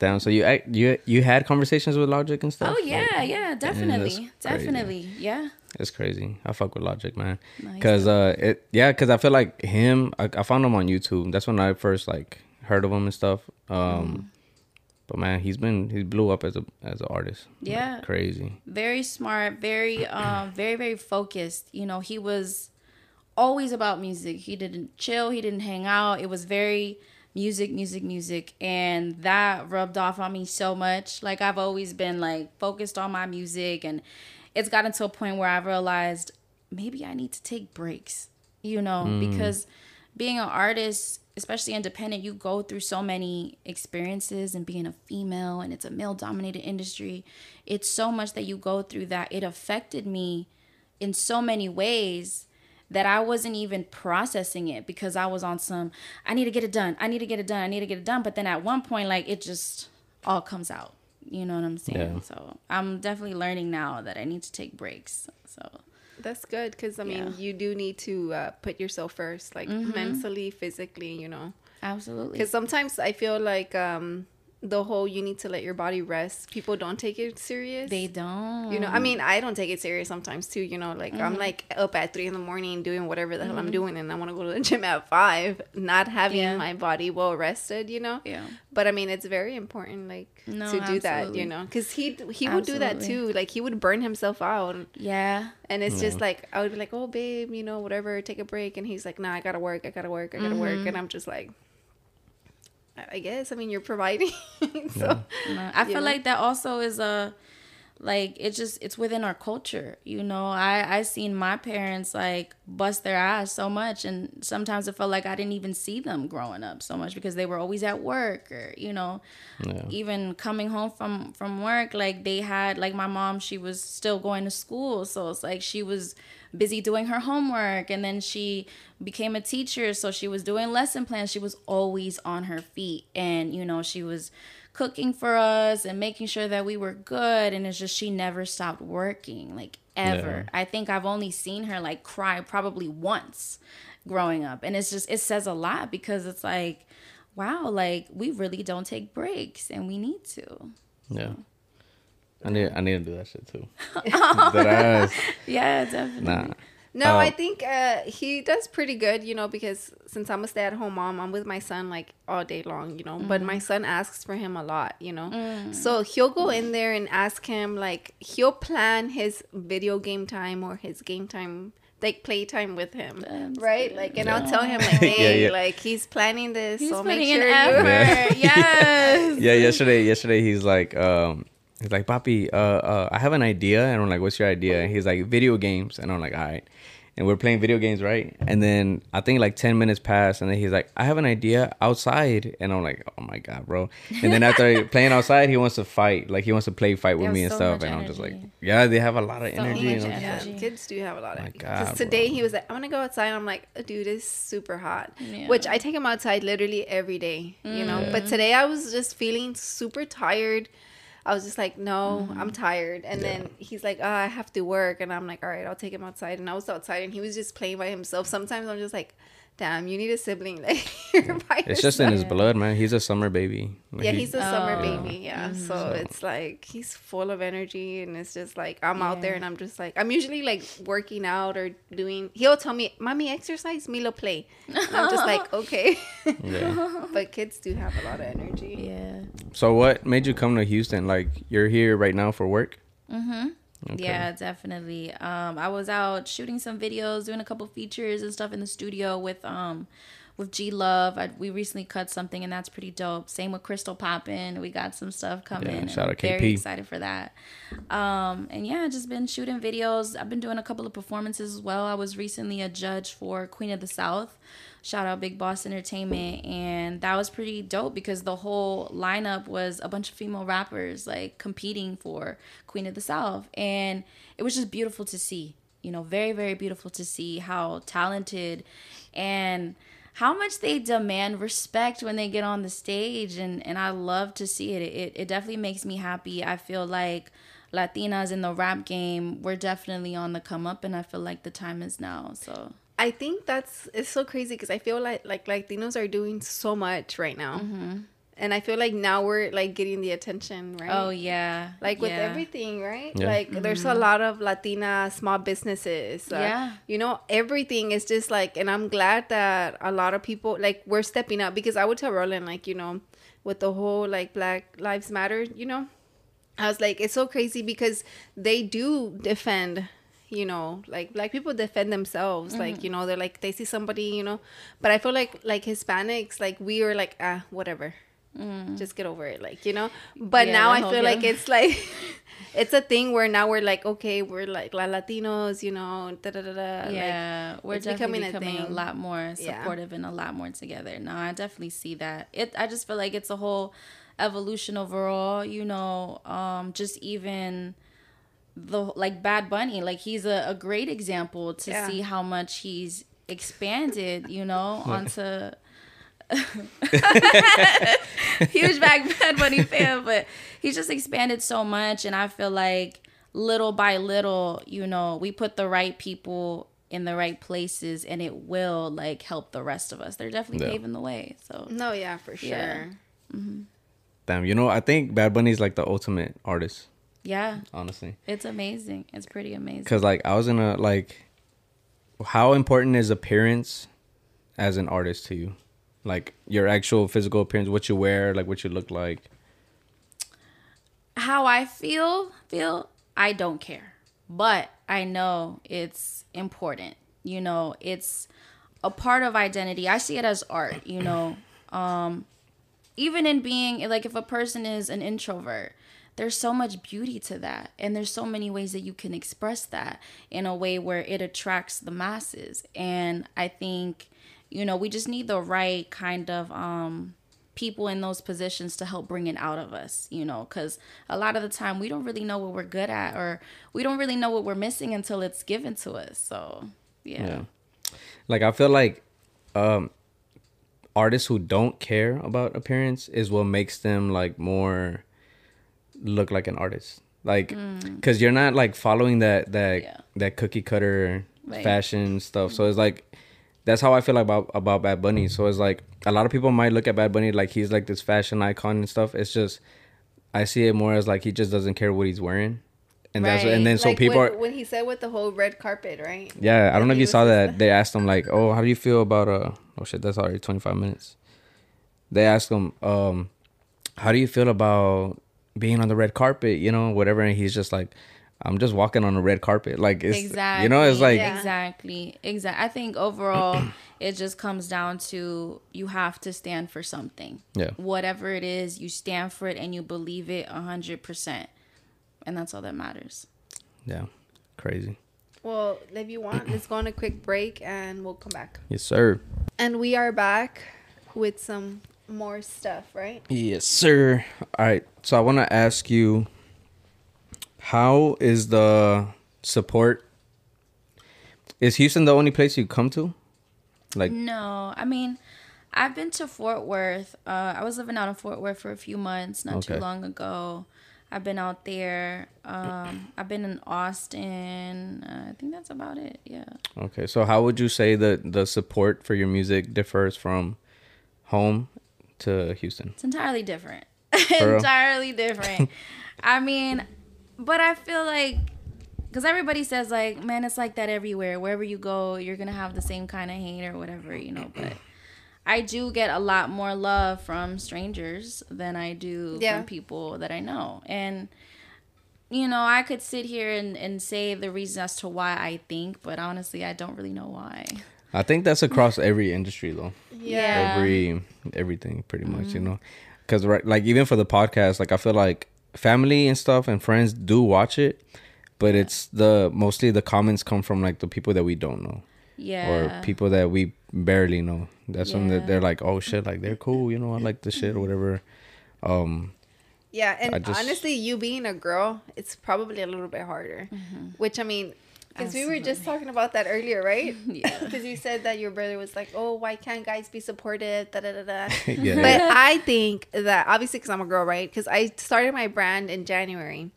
[0.00, 0.18] Damn.
[0.18, 2.74] So you act- you you had conversations with Logic and stuff.
[2.76, 6.36] oh yeah yeah definitely definitely yeah It's crazy.
[6.44, 7.38] I fuck with Logic, man.
[7.62, 7.80] Nice.
[7.80, 10.12] Cause uh, it yeah, cause I feel like him.
[10.18, 11.30] I, I found him on YouTube.
[11.30, 13.40] That's when I first like heard of him and stuff.
[13.68, 14.24] Um, Mm.
[15.06, 17.46] but man, he's been he blew up as a as an artist.
[17.62, 18.00] Like, Yeah.
[18.02, 18.58] crazy.
[18.66, 21.68] very smart, very um very very focused.
[21.70, 22.70] You know, he was
[23.38, 24.36] always about music.
[24.38, 26.20] He didn't chill, he didn't hang out.
[26.20, 26.98] It was very
[27.34, 31.22] music, music, music and that rubbed off on me so much.
[31.22, 34.02] Like I've always been like focused on my music and
[34.56, 36.32] it's gotten to a point where I've realized
[36.70, 38.28] maybe I need to take breaks,
[38.62, 39.20] you know, mm.
[39.30, 39.68] because
[40.16, 45.60] being an artist, especially independent, you go through so many experiences and being a female
[45.60, 47.24] and it's a male dominated industry.
[47.66, 50.48] It's so much that you go through that it affected me
[50.98, 52.47] in so many ways
[52.90, 55.90] that I wasn't even processing it because I was on some
[56.26, 56.96] I need to get it done.
[57.00, 57.62] I need to get it done.
[57.62, 58.22] I need to get it done.
[58.22, 59.88] But then at one point like it just
[60.24, 60.94] all comes out.
[61.30, 61.98] You know what I'm saying?
[62.14, 62.20] Yeah.
[62.20, 65.28] So I'm definitely learning now that I need to take breaks.
[65.46, 65.62] So
[66.20, 67.24] That's good because I mean, Yeah.
[67.24, 67.40] Mm-hmm.
[67.42, 71.52] you do need to uh, put yourself first, like mentally, physically, you know.
[71.82, 72.38] absolutely.
[72.38, 74.26] Because sometimes I feel like um,
[74.60, 76.50] the whole you need to let your body rest.
[76.50, 77.88] People don't take it serious.
[77.90, 78.72] They don't.
[78.72, 80.60] you know, I mean, I don't take it serious sometimes too.
[80.60, 81.40] You know, like I'm Mm-hmm.
[81.40, 84.16] like up at three in the morning doing whatever the hell I'm doing, and I
[84.16, 86.56] want to go to the gym at five, not having Yeah.
[86.56, 87.88] my body well rested.
[87.88, 88.20] You know.
[88.24, 88.46] Yeah.
[88.72, 91.34] But I mean, it's very important, like No, to do that.
[91.36, 93.32] You know, because he he would do that too.
[93.32, 94.74] Like he would burn himself out.
[94.96, 95.50] Yeah.
[95.70, 98.44] And it's just like I would be like, "Oh, babe, you know, whatever, take a
[98.44, 99.86] break." And he's like, "Nah, I gotta work.
[99.86, 100.34] I gotta work.
[100.34, 100.88] I gotta work." Mm-hmm.
[100.88, 101.50] And I'm just like,
[102.98, 103.52] I I guess.
[103.52, 104.32] I mean, you're providing,
[104.90, 106.00] so No, I feel know?
[106.00, 107.34] like that also is a
[108.00, 110.46] like it just it's within our culture you know?
[110.46, 115.10] I i seen my parents like bust their ass so much and sometimes it felt
[115.10, 118.02] like i didn't even see them growing up so much because they were always at
[118.02, 119.20] work or you know?
[119.64, 119.84] Yeah.
[119.90, 124.18] even coming home from from work like they had like my mom she was still
[124.18, 126.14] going to school so it's like she was
[126.56, 128.66] busy doing her homework and then she
[129.02, 131.30] became a teacher so she was doing lesson plans.
[131.30, 134.30] She was always on her feet and you know she was
[134.78, 138.46] cooking for us and making sure that we were good and it's just she never
[138.46, 143.58] stopped working like ever i think i've only seen her like cry probably once
[144.06, 146.86] growing up and it's just it says a lot because it's like
[147.34, 150.70] wow like we really don't take breaks and we need to
[151.08, 151.32] Yeah.
[152.44, 153.66] I need I need to do that shit too.
[154.04, 155.12] That ass.
[155.44, 156.22] Yeah, definitely.
[156.22, 156.54] Nah.
[156.94, 157.16] No.
[157.18, 160.72] I think uh, he does pretty good, you know, because since I'm a stay at
[160.72, 163.18] home mom, I'm with my son like all day long, you know.
[163.18, 165.30] But my son asks for him a lot, you know.
[165.72, 170.64] So he'll go in there and ask him, like, he'll plan his video game time
[170.64, 171.72] or his game time,
[172.02, 173.88] like playtime with him, That's right?
[173.90, 173.96] good.
[173.96, 175.50] Like, and I'll tell him, like, hey, yeah.
[175.50, 177.54] like, he's planning this, He's so make putting sure in you.
[177.54, 178.36] effort.
[178.78, 179.38] yes.
[179.40, 181.44] Yeah, yesterday yesterday he's like um
[181.80, 184.82] he's like, Papi, uh uh I have an idea and I'm like, What's your idea?
[184.82, 186.66] And he's like, Video games and I'm like, Alright.
[187.18, 188.34] And we're playing video games, right?
[188.46, 191.24] And then I think like ten minutes passed and then he's like, I have an
[191.26, 193.90] idea outside and I'm like, Oh my god, bro.
[194.22, 196.30] And then after playing outside he wants to fight.
[196.30, 197.82] Like he wants to play fight with me and so stuff.
[197.82, 198.34] And I'm just like.
[198.60, 199.96] Yeah, they have a lot of So energy.
[199.96, 201.58] much and Yeah, like, kids do have a lot of energy.
[201.58, 202.04] God, Because bro.
[202.06, 203.30] today he was like, I'm gonna go outside.
[203.32, 205.12] I'm like, dude, it's super hot.
[205.18, 205.48] Yeah.
[205.48, 207.98] Which I take him outside literally every day, you know.
[207.98, 208.12] Mm.
[208.12, 210.68] But today I was just feeling super tired.
[211.28, 212.40] I was just like, no, Mm-hmm.
[212.40, 213.04] I'm tired.
[213.04, 215.00] And then he's like, oh, I have to work.
[215.02, 216.38] And I'm like, all right, I'll take him outside.
[216.38, 218.26] And I was outside and he was just playing by himself.
[218.26, 219.14] Sometimes I'm just like,
[219.58, 220.62] damn, you need a sibling.
[220.62, 222.76] Like, you're by It's just in his blood, man.
[222.76, 223.76] He's a summer baby.
[223.92, 224.82] Like, yeah, he's a summer Oh.
[225.02, 225.16] baby.
[225.18, 225.52] Yeah.
[225.52, 229.34] So So- it's like he's full of energy and it's just like I'm out there
[229.34, 233.28] and I'm just like I'm usually like working out or doing he'll tell me, Mommy
[233.28, 234.46] exercise, Milo play.
[234.68, 235.98] And I'm just like, Okay.
[236.42, 237.04] yeah.
[237.12, 238.76] but kids do have a lot of energy.
[238.88, 239.22] Yeah.
[239.52, 241.06] So what made you come to Houston?
[241.06, 242.78] Like you're here right now for work?
[243.12, 243.48] Mm-hmm.
[243.90, 243.98] Okay.
[244.02, 245.12] Yeah, definitely.
[245.14, 248.66] Um, I was out shooting some videos, doing a couple features and stuff in the
[248.66, 249.86] studio with um
[250.38, 251.18] with G Love.
[251.18, 253.28] I, we recently cut something and that's pretty dope.
[253.28, 254.60] Same with Crystal Poppin.
[254.60, 255.74] We got some stuff coming.
[255.74, 256.52] Yeah, shout out Very KP.
[256.52, 257.34] excited for that.
[257.90, 260.18] Um, and yeah, just been shooting videos.
[260.18, 261.84] I've been doing a couple of performances as well.
[261.84, 264.38] I was recently a judge for Queen of the South.
[264.80, 269.80] Shout out Big Boss Entertainment, and that was pretty dope because the whole lineup was
[269.82, 274.04] a bunch of female rappers like competing for Queen of the South, and
[274.38, 275.56] it was just beautiful to see.
[275.82, 278.62] You know, very very beautiful to see how talented
[279.12, 279.74] and
[280.18, 284.34] how much they demand respect when they get on the stage and and I love
[284.34, 284.82] to see it.
[284.82, 286.44] It it definitely makes me happy.
[286.44, 287.30] I feel like
[287.72, 291.44] Latinas in the rap game, we're definitely on the come up and I feel like
[291.44, 292.32] the time is now.
[292.34, 296.40] So I think that's it's so crazy because I feel like like Latinos are doing
[296.40, 297.60] so much right now.
[297.60, 297.98] Mm-hmm.
[298.40, 300.90] And I feel like now we're like getting the attention, right?
[300.92, 301.72] Oh yeah.
[301.80, 302.28] like with yeah.
[302.30, 303.26] everything right Yeah.
[303.26, 306.72] like there's a lot of latina small businesses uh, Yeah.
[306.86, 310.82] you know everything is just like and i'm glad that a lot of people like
[310.86, 313.00] we're stepping up because i would tell roland like you know
[313.44, 315.86] with the whole like black lives matter you know
[316.58, 318.04] i was like it's so crazy because
[318.36, 319.88] they do defend
[320.28, 324.04] you know like black people defend themselves like you know they're like they see somebody
[324.18, 324.38] you know
[324.80, 327.94] but i feel like like hispanics like we are like ah whatever
[328.76, 331.72] just get over it like you know but Yeah, now i feel like it's like
[332.54, 336.30] it's a thing where now we're like okay we're like la latinos you know da
[336.30, 338.74] da da da like, Yeah, we're definitely becoming a becoming a, thing.
[338.74, 339.58] lot more Yeah.
[339.58, 340.98] supportive and a lot more together.
[341.00, 342.28] No, I definitely see that.
[342.32, 343.74] It I just feel like it's a whole
[344.18, 347.74] evolution overall, you know, um just even
[348.56, 351.86] the like Bad Bunny, like he's a, a great example to Yeah.
[351.88, 355.50] see how much he's expanded, you know, onto
[358.50, 360.26] huge Bad Bad Bunny fan, but
[360.60, 363.00] he's just expanded so much, and I feel like
[363.32, 368.20] little by little, you know, we put the right people in the right places, and
[368.22, 370.16] it will like help the rest of us.
[370.16, 370.72] They're definitely Yeah.
[370.72, 371.36] paving the way.
[371.50, 372.84] So no yeah for sure Yeah.
[374.26, 376.86] Damn, you know, I think Bad Bunny's like the ultimate artist,
[377.22, 378.16] yeah, honestly.
[378.26, 379.06] it's amazing.
[379.12, 379.84] It's pretty amazing.
[379.84, 381.22] Cause like I was in a like,
[382.24, 383.86] how important is appearance
[384.58, 385.54] as an artist to you?
[386.08, 389.20] Like your actual physical appearance, what you wear, like what you look like.
[391.16, 393.94] how I feel, feel, I don't care.
[394.30, 396.96] But I know it's important.
[397.24, 398.28] You know, it's
[398.84, 399.88] a part of identity.
[399.88, 401.36] I see it as art, you know.
[401.70, 402.26] Um
[402.96, 405.72] even in being like if a person is an introvert,
[406.16, 409.64] there's so much beauty to that and there's so many ways that you can express
[409.66, 412.64] that in a way where it attracts the masses.
[412.74, 414.08] And I think
[414.50, 417.14] you know, we just need the right kind of um
[417.54, 421.18] people in those positions to help bring it out of us, you know, because a
[421.18, 423.40] lot of the time we don't really know what we're good at or
[423.72, 426.18] we don't really know what we're missing until it's given to us.
[426.18, 426.68] So,
[427.02, 427.26] yeah.
[427.26, 427.42] Yeah.
[428.28, 429.02] Like I feel like
[429.56, 429.90] um
[430.94, 435.04] artists who don't care about appearance is what makes them like more
[436.02, 437.00] look like an artist.
[437.24, 437.56] Like
[438.02, 439.96] cuz you're not like following that that Yeah.
[440.16, 441.64] that cookie cutter Right.
[441.64, 442.52] fashion stuff.
[442.52, 443.07] So it's like
[443.68, 445.28] that's how I feel about about Bad Bunny.
[445.28, 447.86] So it's like a lot of people might look at Bad Bunny like he's like
[447.86, 449.14] this fashion icon and stuff.
[449.14, 449.60] It's just
[450.32, 452.60] I see it more as like he just doesn't care what he's wearing,
[453.12, 455.32] and that's and then so like people when, are when he said with the whole
[455.32, 456.32] red carpet, right?
[456.40, 456.72] yeah.
[456.74, 457.58] I don't know if you saw that.
[457.58, 460.38] They asked him like, oh, how do you feel about uh oh shit that's already
[460.38, 461.16] twenty five minutes.
[462.10, 463.28] They asked him um,
[463.98, 465.20] how do you feel about
[465.58, 467.94] being on the red carpet, you know, whatever, and he's just like.
[468.42, 470.62] I'm just walking on a red carpet, like it's exactly.
[470.64, 471.36] you know, it's like Yeah.
[471.36, 472.64] exactly, exactly.
[472.64, 473.62] I think overall,
[474.00, 477.42] it just comes down to you have to stand for something.
[477.54, 477.70] Yeah.
[477.76, 481.48] Whatever it is, you stand for it and you believe it a hundred percent,
[482.26, 483.26] and that's all that matters.
[483.84, 484.04] yeah,
[484.56, 484.98] crazy.
[485.42, 488.60] Well, if you want, let's go on a quick break and we'll come back.
[488.68, 489.20] Yes, sir.
[489.58, 490.62] And we are back
[491.14, 493.22] with some more stuff, right?
[493.28, 494.24] Yes, sir.
[494.58, 494.84] All right.
[495.02, 496.26] So I want to ask you
[497.68, 499.06] how is the
[499.42, 500.02] support
[501.60, 503.12] Is Houston the only place you come to?
[503.94, 505.18] Like No, I mean,
[505.74, 507.14] I've been to Fort Worth.
[507.26, 510.02] Uh, I was living out in Fort Worth for a few months not too long
[510.02, 510.64] ago.
[511.12, 512.28] I've been out there.
[512.44, 515.04] Um, I've been in Austin.
[515.04, 516.20] Uh, I think that's about it.
[516.24, 516.44] Yeah.
[516.78, 520.56] Okay, so how would you say that the support for your music differs from
[521.24, 521.68] home
[522.20, 522.90] to Houston?
[522.94, 523.84] It's entirely different.
[524.30, 525.68] entirely different.
[526.22, 526.86] I mean,
[527.38, 528.36] but I feel like
[529.08, 531.40] because everybody says like, man, it's like that everywhere.
[531.40, 534.50] Wherever you go, you're gonna have the same kind of hate or whatever, you know.
[534.54, 534.74] But
[535.46, 539.56] I do get a lot more love from strangers than I do Yeah.
[539.56, 541.28] from people that I know, and
[542.30, 545.60] you know, I could sit here and, and say the reason as to why I
[545.68, 547.64] think, but honestly, I don't really know why.
[548.12, 549.92] I think that's across every industry though.
[550.12, 550.74] Yeah.
[550.76, 551.22] Every
[551.54, 552.64] everything pretty much, you mm-hmm.
[552.64, 552.80] know.
[553.26, 556.82] Cuz right like even for the podcast, like I feel like family and stuff and
[556.82, 558.02] friends do watch it,
[558.58, 562.02] but it's the mostly the comments come from like the people that we don't know
[562.36, 562.68] Yeah.
[562.70, 564.68] or people that we barely know.
[564.88, 565.38] That's when Yeah.
[565.38, 567.80] that they're like, "Oh shit, like they're cool, you know, I like the shit or
[567.80, 568.22] whatever."
[568.82, 569.32] Um
[569.90, 573.68] Yeah, and just- honestly, you being a girl, it's probably a little bit harder.
[574.18, 574.74] Which I mean,
[575.18, 577.14] because we were just talking about that earlier, right?
[577.26, 577.58] Yeah.
[577.60, 581.00] Because you said that your brother was like, "Oh, why can't guys be supportive?" Da
[581.00, 581.54] da da da.
[581.66, 581.94] yeah.
[581.96, 584.48] But I think that obviously, because I'm a girl, right?
[584.48, 586.70] Because I started my brand in January,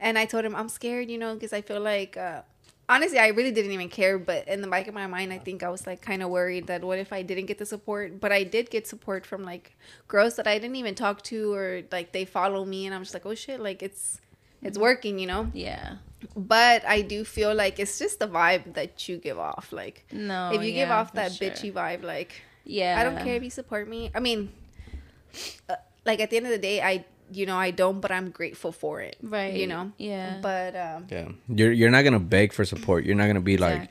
[0.00, 2.16] and I told him I'm scared, you know, because I feel like.
[2.16, 2.42] Uh,
[2.86, 5.62] Honestly, I really didn't even care, but in the back of my mind, I think
[5.62, 8.20] I was like kind of worried that what if I didn't get the support?
[8.20, 9.72] But I did get support from like
[10.06, 13.14] girls that I didn't even talk to, or like they follow me, and I'm just
[13.14, 14.20] like, oh shit, like it's
[14.62, 15.50] it's working, you know.
[15.54, 15.96] yeah.
[16.36, 19.72] But I do feel like it's just the vibe that you give off.
[19.72, 20.52] Like No.
[20.52, 21.50] if you give off that sure.
[21.50, 22.96] bitchy vibe, like Yeah.
[22.98, 24.10] I don't care if you support me.
[24.14, 24.50] I mean,
[25.68, 28.30] uh, like at the end of the day, I you know I don't, but I'm
[28.30, 29.16] grateful for it.
[29.22, 29.54] Right.
[29.54, 29.92] You know.
[29.98, 30.38] Yeah.
[30.42, 31.28] But um, Yeah.
[31.48, 33.04] You're you're not going to beg for support.
[33.04, 33.88] You're not going to be like,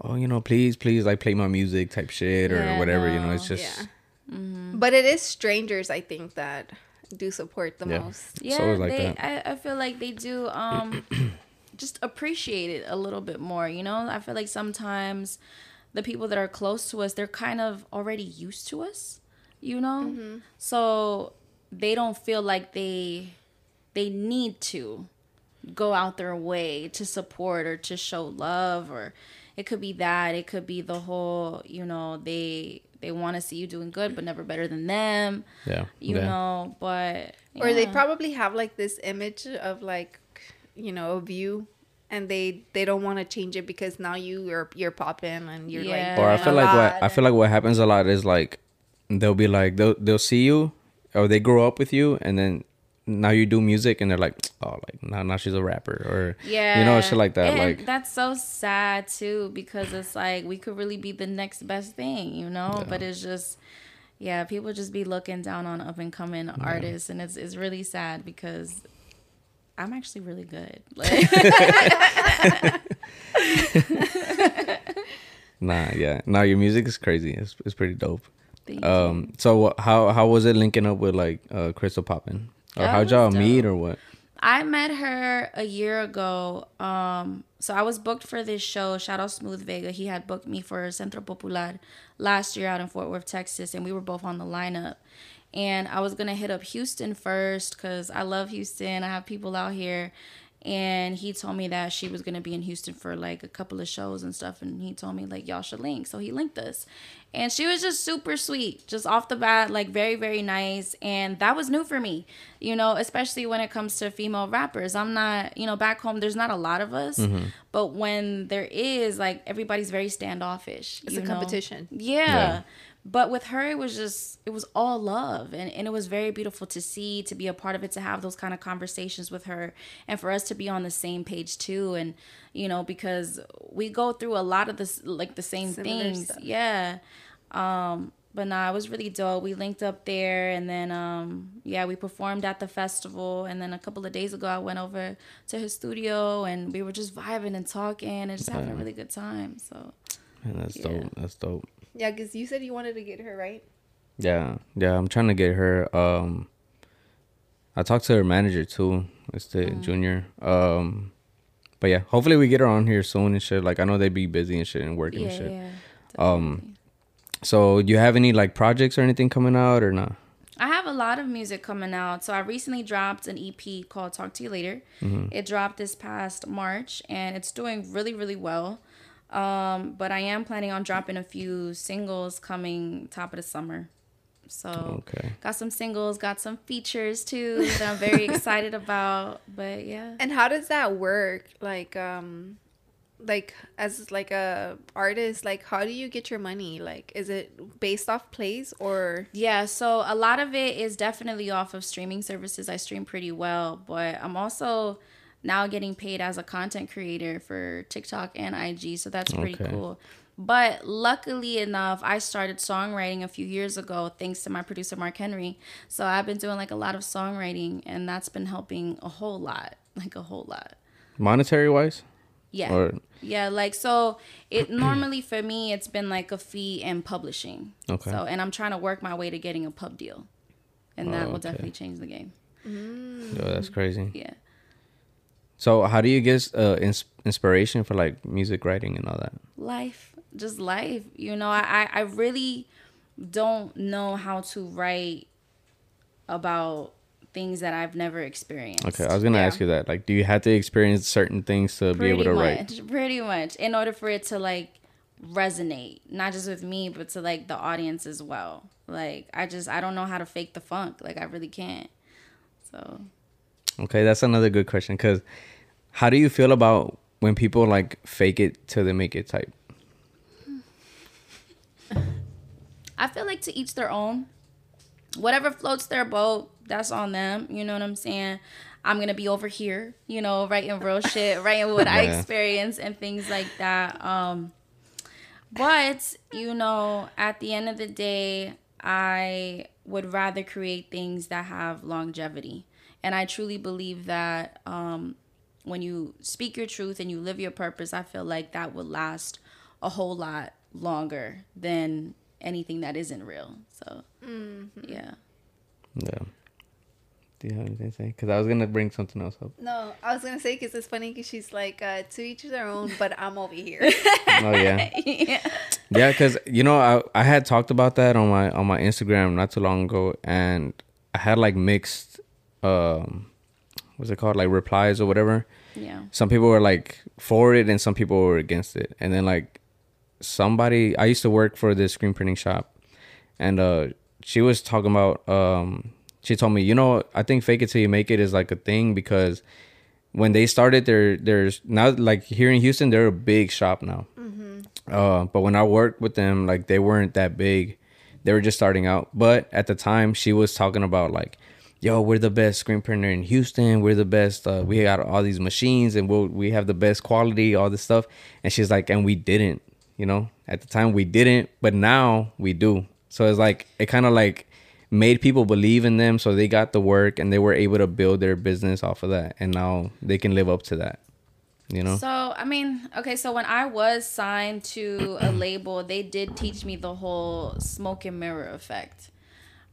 [0.00, 3.20] "Oh, you know, please please like play my music type shit or Yeah, whatever, you
[3.20, 3.30] know.
[3.32, 3.86] It's just yeah.
[4.32, 4.78] Mm-hmm.
[4.78, 6.70] But it is strangers, I think, that
[7.14, 7.98] do support the Yeah.
[7.98, 8.40] most.
[8.40, 9.18] Yeah, always like they, that.
[9.46, 11.04] I, I feel like they do um
[11.80, 14.06] just appreciate it a little bit more, you know?
[14.08, 15.38] I feel like sometimes
[15.92, 19.20] the people that are close to us, they're kind of already used to us,
[19.60, 20.04] you know?
[20.06, 20.36] Mm-hmm.
[20.58, 21.32] So
[21.72, 23.30] they don't feel like they
[23.94, 25.08] they need to
[25.74, 29.12] go out their way to support or to show love or
[29.56, 33.42] it could be that it could be the whole you know they they want to
[33.42, 35.84] see you doing good but never better than them yeah.
[35.98, 36.24] you yeah.
[36.24, 40.19] know but Or they probably have like this image of like,
[40.84, 41.66] you know, of you.
[42.12, 45.70] And they they don't want to change it because now you you're you're popping and
[45.70, 46.14] you're Yeah.
[46.14, 48.58] like Or I feel like what I feel like what happens a lot is like
[49.08, 50.72] they'll be like they'll they'll see you
[51.14, 52.64] or they grow up with you and then
[53.06, 56.36] now you do music and they're like oh like now now she's a rapper or
[56.44, 56.78] Yeah.
[56.78, 60.58] you know shit like that And like that's so sad too because it's like we
[60.58, 62.84] could really be the next best thing, you know?
[62.88, 63.58] But it's just
[64.18, 67.84] yeah, people just be looking down on up and coming artists and it's it's really
[67.84, 68.82] sad because
[69.80, 70.82] I'm actually really good.
[70.96, 71.10] Like
[75.60, 78.22] nah yeah nah your music is crazy it's it's pretty dope
[78.66, 78.90] thank you.
[78.90, 82.82] um so what- how how was it linking up with like uh Crystal Poppin or
[82.82, 83.98] That how'd y'all was meet or what
[84.42, 86.66] I met her a year ago.
[86.80, 88.96] Um, so I was booked for this show.
[88.96, 89.90] Shout out Smooth Vega.
[89.90, 91.78] He had booked me for Centro Popular
[92.16, 94.94] last year out in Fort Worth, Texas, and we were both on the lineup.
[95.52, 99.02] And I was gonna hit up Houston first because I love Houston.
[99.02, 100.12] I have people out here.
[100.62, 103.80] And he told me that she was gonna be in Houston for like a couple
[103.80, 104.60] of shows and stuff.
[104.60, 106.06] And he told me like y'all should link.
[106.06, 106.84] So he linked us.
[107.32, 110.94] And she was just super sweet, just off the bat, like very, very nice.
[111.00, 112.26] And that was new for me.
[112.60, 114.94] you know, especially when it comes to female rappers.
[114.94, 117.46] I'm not, you know, back home there's not a lot of us, Mm-hmm.
[117.72, 121.00] but when there is, like everybody's very standoffish.
[121.04, 121.30] It's you a know?
[121.34, 121.88] competition.
[121.90, 122.26] Yeah.
[122.26, 122.62] Yeah.
[123.04, 125.54] But with her, it was just, it was all love.
[125.54, 128.00] And, and it was very beautiful to see, to be a part of it, to
[128.00, 129.72] have those kind of conversations with her,
[130.06, 131.94] and for us to be on the same page too.
[131.94, 132.14] And,
[132.52, 136.24] you know, because we go through a lot of this, like the same Similar things.
[136.26, 136.38] stuff.
[136.42, 136.98] Yeah.
[137.52, 139.42] Um, but nah, it was really dope.
[139.42, 143.44] We linked up there, and then um, yeah, we performed at the festival.
[143.44, 145.16] And then a couple of days ago, I went over
[145.48, 148.92] to his studio, and we were just vibing and talking, and just having a really
[148.92, 149.58] good time.
[149.58, 149.94] So
[150.44, 150.82] Man, that's Yeah.
[150.88, 151.14] dope.
[151.16, 151.68] That's dope.
[151.94, 153.62] Yeah, because you said you wanted to get her right.
[154.18, 154.96] Yeah, yeah.
[154.96, 155.94] I'm trying to get her.
[155.96, 156.48] Um,
[157.76, 159.06] I talked to her manager too.
[159.32, 159.80] It's the Mm.
[159.82, 160.24] junior.
[160.42, 161.12] Um,
[161.78, 163.64] but yeah, hopefully we get her on here soon and shit.
[163.64, 165.52] Like I know they'd be busy and shit and working yeah, and shit.
[165.52, 165.70] yeah.
[166.18, 166.74] Um.
[167.42, 170.14] So do you have any like projects or anything coming out or not?
[170.58, 172.22] I have a lot of music coming out.
[172.22, 174.82] So I recently dropped an EP called Talk to You Later.
[175.32, 178.78] It dropped this past March and it's doing really, really well.
[179.30, 183.88] Um, but I am planning on dropping a few singles coming top of the summer.
[184.48, 185.32] So Okay.
[185.40, 189.42] got some singles, got some features too that I'm very excited about.
[189.54, 190.14] But yeah.
[190.18, 191.48] And how does that work?
[191.60, 192.58] Like, um,
[193.24, 196.80] like as like a artist, like how do you get your money?
[196.80, 199.28] Like, is it based off plays or?
[199.32, 202.68] Yeah, so a lot of it is definitely off of streaming services.
[202.68, 204.98] I stream pretty well, but I'm also
[205.42, 209.70] now getting paid as a content creator for TikTok and IG, so that's pretty Okay.
[209.70, 209.98] cool.
[210.38, 215.16] But luckily enough, I started songwriting a few years ago thanks to my producer Mark
[215.18, 215.58] Henry.
[215.88, 219.38] So I've been doing like a lot of songwriting and that's been helping a whole
[219.38, 220.74] lot, like a whole lot.
[221.18, 222.02] Monetary wise?
[222.52, 222.72] Yeah.
[222.74, 224.18] Or Yeah, like so
[224.50, 227.72] it normally for me it's been like a fee and publishing.
[227.90, 228.10] Okay.
[228.10, 230.26] So and I'm trying to work my way to getting a pub deal.
[230.96, 232.32] And that Oh, will definitely change the game.
[232.66, 233.36] Mm.
[233.38, 234.10] yo, that's crazy.
[234.14, 234.32] Yeah.
[235.60, 239.34] So how do you get uh, ins- inspiration for like music writing and all that?
[239.58, 240.14] Life.
[240.34, 241.04] Just life.
[241.16, 242.66] You know, I, I really
[243.30, 245.26] don't know how to write
[246.30, 246.94] about
[247.34, 248.86] things that I've never experienced.
[248.86, 249.44] Okay, I was gonna Yeah.
[249.44, 249.86] ask you that.
[249.86, 252.70] Like, do you have to experience certain things to be able to write?
[252.70, 253.54] much, Pretty much.
[253.56, 254.70] In order for it to like
[255.22, 258.70] resonate, not just with me, but to like the audience as well.
[258.86, 261.02] Like I just I don't know how to fake the funk.
[261.02, 261.90] Like I really can't.
[262.70, 263.02] So
[263.78, 264.96] Okay, that's another good question.
[264.98, 265.20] Cause
[265.92, 269.52] how do you feel about when people like fake it till they make it type?
[272.98, 274.26] I feel like to each their own.
[275.16, 277.46] Whatever floats their boat, that's on them.
[277.50, 278.38] You know what I'm saying?
[278.84, 282.98] I'm gonna be over here, you know, writing real shit, writing what I experience and
[282.98, 284.02] things like that.
[284.04, 284.52] Um,
[285.52, 291.46] but you know, at the end of the day, I would rather create things that
[291.46, 292.64] have longevity,
[293.02, 295.16] and I truly believe that um,
[295.64, 298.86] when you speak your truth and you live your purpose, I feel like that would
[298.86, 299.38] last
[299.82, 303.56] a whole lot longer than anything that isn't real.
[303.70, 304.02] So,
[304.86, 305.12] yeah.
[305.94, 306.18] Yeah.
[307.40, 308.14] Do you have anything to say?
[308.18, 309.52] Cause I was gonna bring something else up.
[309.58, 312.68] No, I was gonna say because it's funny because she's like uh, to each their
[312.68, 313.80] own, but I'm over here.
[313.82, 314.90] Oh yeah.
[315.06, 315.40] yeah.
[315.88, 319.34] Yeah, cause you know I I had talked about that on my on my Instagram
[319.34, 320.74] not too long ago, and
[321.14, 322.20] I had like mixed,
[322.62, 323.30] um,
[324.00, 325.46] what's it called, like replies or whatever.
[325.76, 326.00] Yeah.
[326.10, 328.96] Some people were like for it, and some people were against it.
[328.98, 329.60] And then like
[330.20, 332.74] somebody, I used to work for this screen printing shop,
[333.38, 333.88] and uh,
[334.22, 337.82] she was talking about um, she told me, you know, I think fake it till
[337.82, 339.42] you make it is like a thing because
[340.12, 344.06] when they started, there there's now like here in Houston, they're a big shop now.
[344.90, 347.78] Uh, but when I worked with them, like they weren't that big.
[348.24, 349.08] They were just starting out.
[349.14, 351.38] But at the time, she was talking about like,
[351.80, 353.80] "Yo, we're the best screen printer in Houston.
[353.80, 354.46] We're the best.
[354.46, 357.82] Uh, we got all these machines, and we'll, we have the best quality, all this
[357.82, 358.06] stuff."
[358.44, 359.62] And she's like, "And we didn't,
[359.96, 363.86] you know, at the time we didn't, but now we do." So it's like it
[363.86, 364.46] kind of like
[364.90, 367.86] made people believe in them, so they got the work, and they were able to
[367.86, 371.00] build their business off of that, and now they can live up to that.
[371.72, 371.96] You know?
[371.96, 376.64] So, I mean, okay, so when I was signed to a label, they did teach
[376.64, 379.10] me the whole smoke and mirror effect,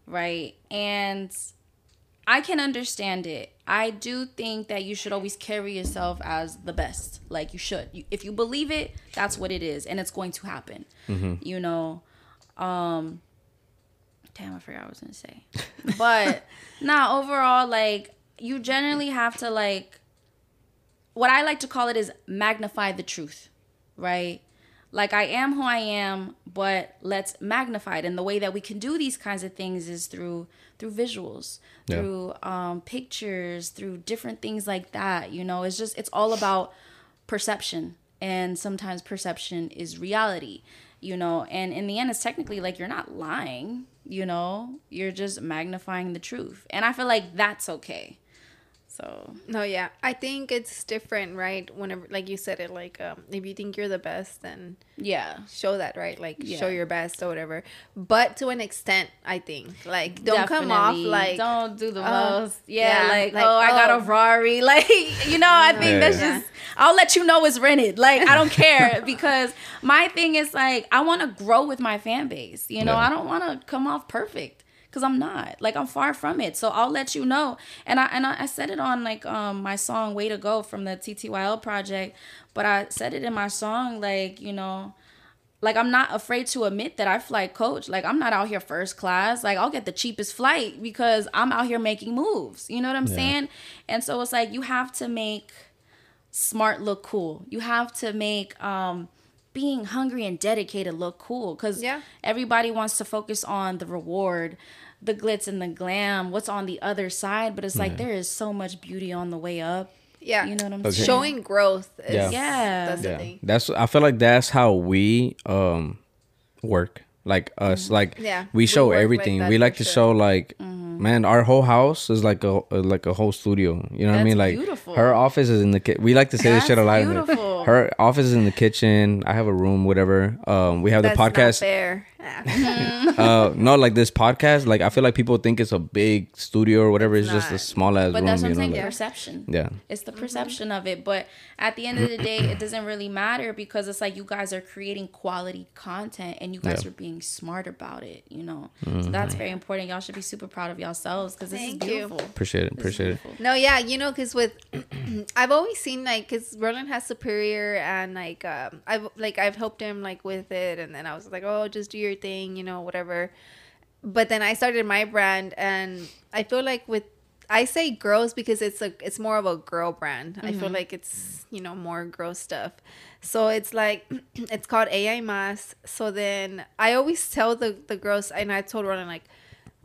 [0.05, 0.53] right?
[0.69, 1.35] And
[2.29, 3.53] I can understand it.
[3.65, 7.21] I do think that you should always carry yourself as the best.
[7.29, 7.89] Like you should.
[7.93, 10.85] You, if you believe it, that's what it is and it's going to happen.
[11.41, 12.01] You know,
[12.57, 13.21] um
[14.33, 15.43] damn, I forgot what I was going to say.
[15.97, 16.43] But
[16.81, 19.99] nah, overall like you generally have to like
[21.13, 23.49] what I like to call it is magnify the truth,
[23.95, 24.41] right?
[24.91, 28.05] Like I am who I am, but let's magnify it.
[28.05, 30.47] And the way that we can do these kinds of things is through
[30.79, 31.97] through visuals, Yeah.
[31.97, 35.31] through um, pictures, through different things like that.
[35.31, 36.71] You know, it's just it's all about
[37.25, 40.61] perception, and sometimes perception is reality.
[40.99, 43.85] You know, and in the end, it's technically like you're not lying.
[44.03, 48.17] You know, you're just magnifying the truth, and I feel like that's okay.
[48.97, 49.89] So No, yeah.
[50.01, 51.69] I think it's different, right?
[51.75, 55.39] Whenever, like you said it, like um, if you think you're the best, then yeah,
[55.49, 56.19] show that, right?
[56.19, 56.57] Like Yeah.
[56.57, 57.63] show your best or whatever.
[57.95, 62.39] But to an extent, I think, like don't come off like don't do the oh,
[62.41, 63.97] most yeah, yeah, like, like, oh i got oh.
[63.99, 64.89] a ferrari like
[65.27, 65.99] you know i think Yeah.
[65.99, 66.39] that's Yeah.
[66.39, 70.53] just i'll let you know it's rented like i don't care because my thing is
[70.53, 73.07] like i want to grow with my fan base you know Yeah.
[73.07, 74.63] i don't want to come off perfect
[74.97, 78.05] because i'm not like i'm far from it so i'll let you know and i
[78.11, 80.97] and i, I said it on like um my song way to go from the
[80.97, 82.15] ttyl project
[82.55, 84.93] but i said it in my song like you know
[85.59, 87.89] like I'm not afraid to admit that I flight coach.
[87.89, 89.43] Like I'm not out here first class.
[89.43, 92.69] Like I'll get the cheapest flight because I'm out here making moves.
[92.69, 93.15] You know what I'm Yeah.
[93.15, 93.49] saying?
[93.89, 95.51] And so it's like you have to make
[96.29, 97.43] smart look cool.
[97.49, 99.09] You have to make um
[99.53, 102.01] being hungry and dedicated look cool cuz Yeah.
[102.23, 104.57] everybody wants to focus on the reward,
[105.01, 108.27] the glitz and the glam, what's on the other side, but it's like there is
[108.29, 109.91] so much beauty on the way up.
[110.19, 110.91] yeah, You know what I'm Okay.
[110.91, 111.05] saying?
[111.05, 111.89] showing growth.
[111.99, 112.29] Is, Yeah.
[112.31, 112.85] Yeah.
[112.87, 113.39] that's the yeah thing.
[113.43, 115.99] that's i feel like that's how we um
[116.63, 118.25] work like us like Mm-hmm.
[118.25, 119.93] Yeah, we we show work like everything we like to sure.
[119.93, 121.03] show like Mm-hmm.
[121.03, 124.23] man our whole house is like a like a whole studio you know what i
[124.23, 124.95] mean like beautiful.
[124.95, 127.13] her office is in the ki- we like to say this shit a That's lot
[127.13, 127.63] beautiful.
[127.69, 131.15] her office is in the kitchen i have a room whatever um we have That's
[131.17, 132.07] the podcast Not fair.
[133.17, 136.81] uh no like this podcast like i feel like people think it's a big studio
[136.81, 137.61] or whatever it's, It's just a not.
[137.61, 139.45] small ass But room that's what you I'm saying, like, perception.
[139.47, 141.03] yeah It's the perception of it.
[141.03, 141.27] But
[141.59, 144.53] at the end of the day, it doesn't really matter because it's like you guys
[144.53, 146.89] are creating quality content and you guys Yeah.
[146.89, 148.69] are being smart about it, you know?
[148.85, 149.89] So that's very important.
[149.89, 151.95] Y'all should be super proud of yourselves because this Thank is you.
[151.95, 152.19] beautiful.
[152.19, 153.39] appreciate it This appreciate it.
[153.39, 154.53] No, yeah, you know, because with
[155.35, 159.81] I've always seen like, because Roland has Superior, and like, um, I've like I've helped
[159.81, 162.63] him like with it, and then I was like, oh, just do your thing, you
[162.63, 163.31] know, whatever.
[164.03, 167.03] But then I started my brand, and I feel like with
[167.49, 170.39] I say girls because it's a it's more of a girl brand.
[170.43, 170.73] I feel mm-hmm.
[170.73, 172.73] like it's you know more girl stuff.
[173.21, 174.05] So it's like
[174.35, 175.75] it's called AI Mas.
[175.85, 179.23] So then I always tell the the girls, and I told Roland like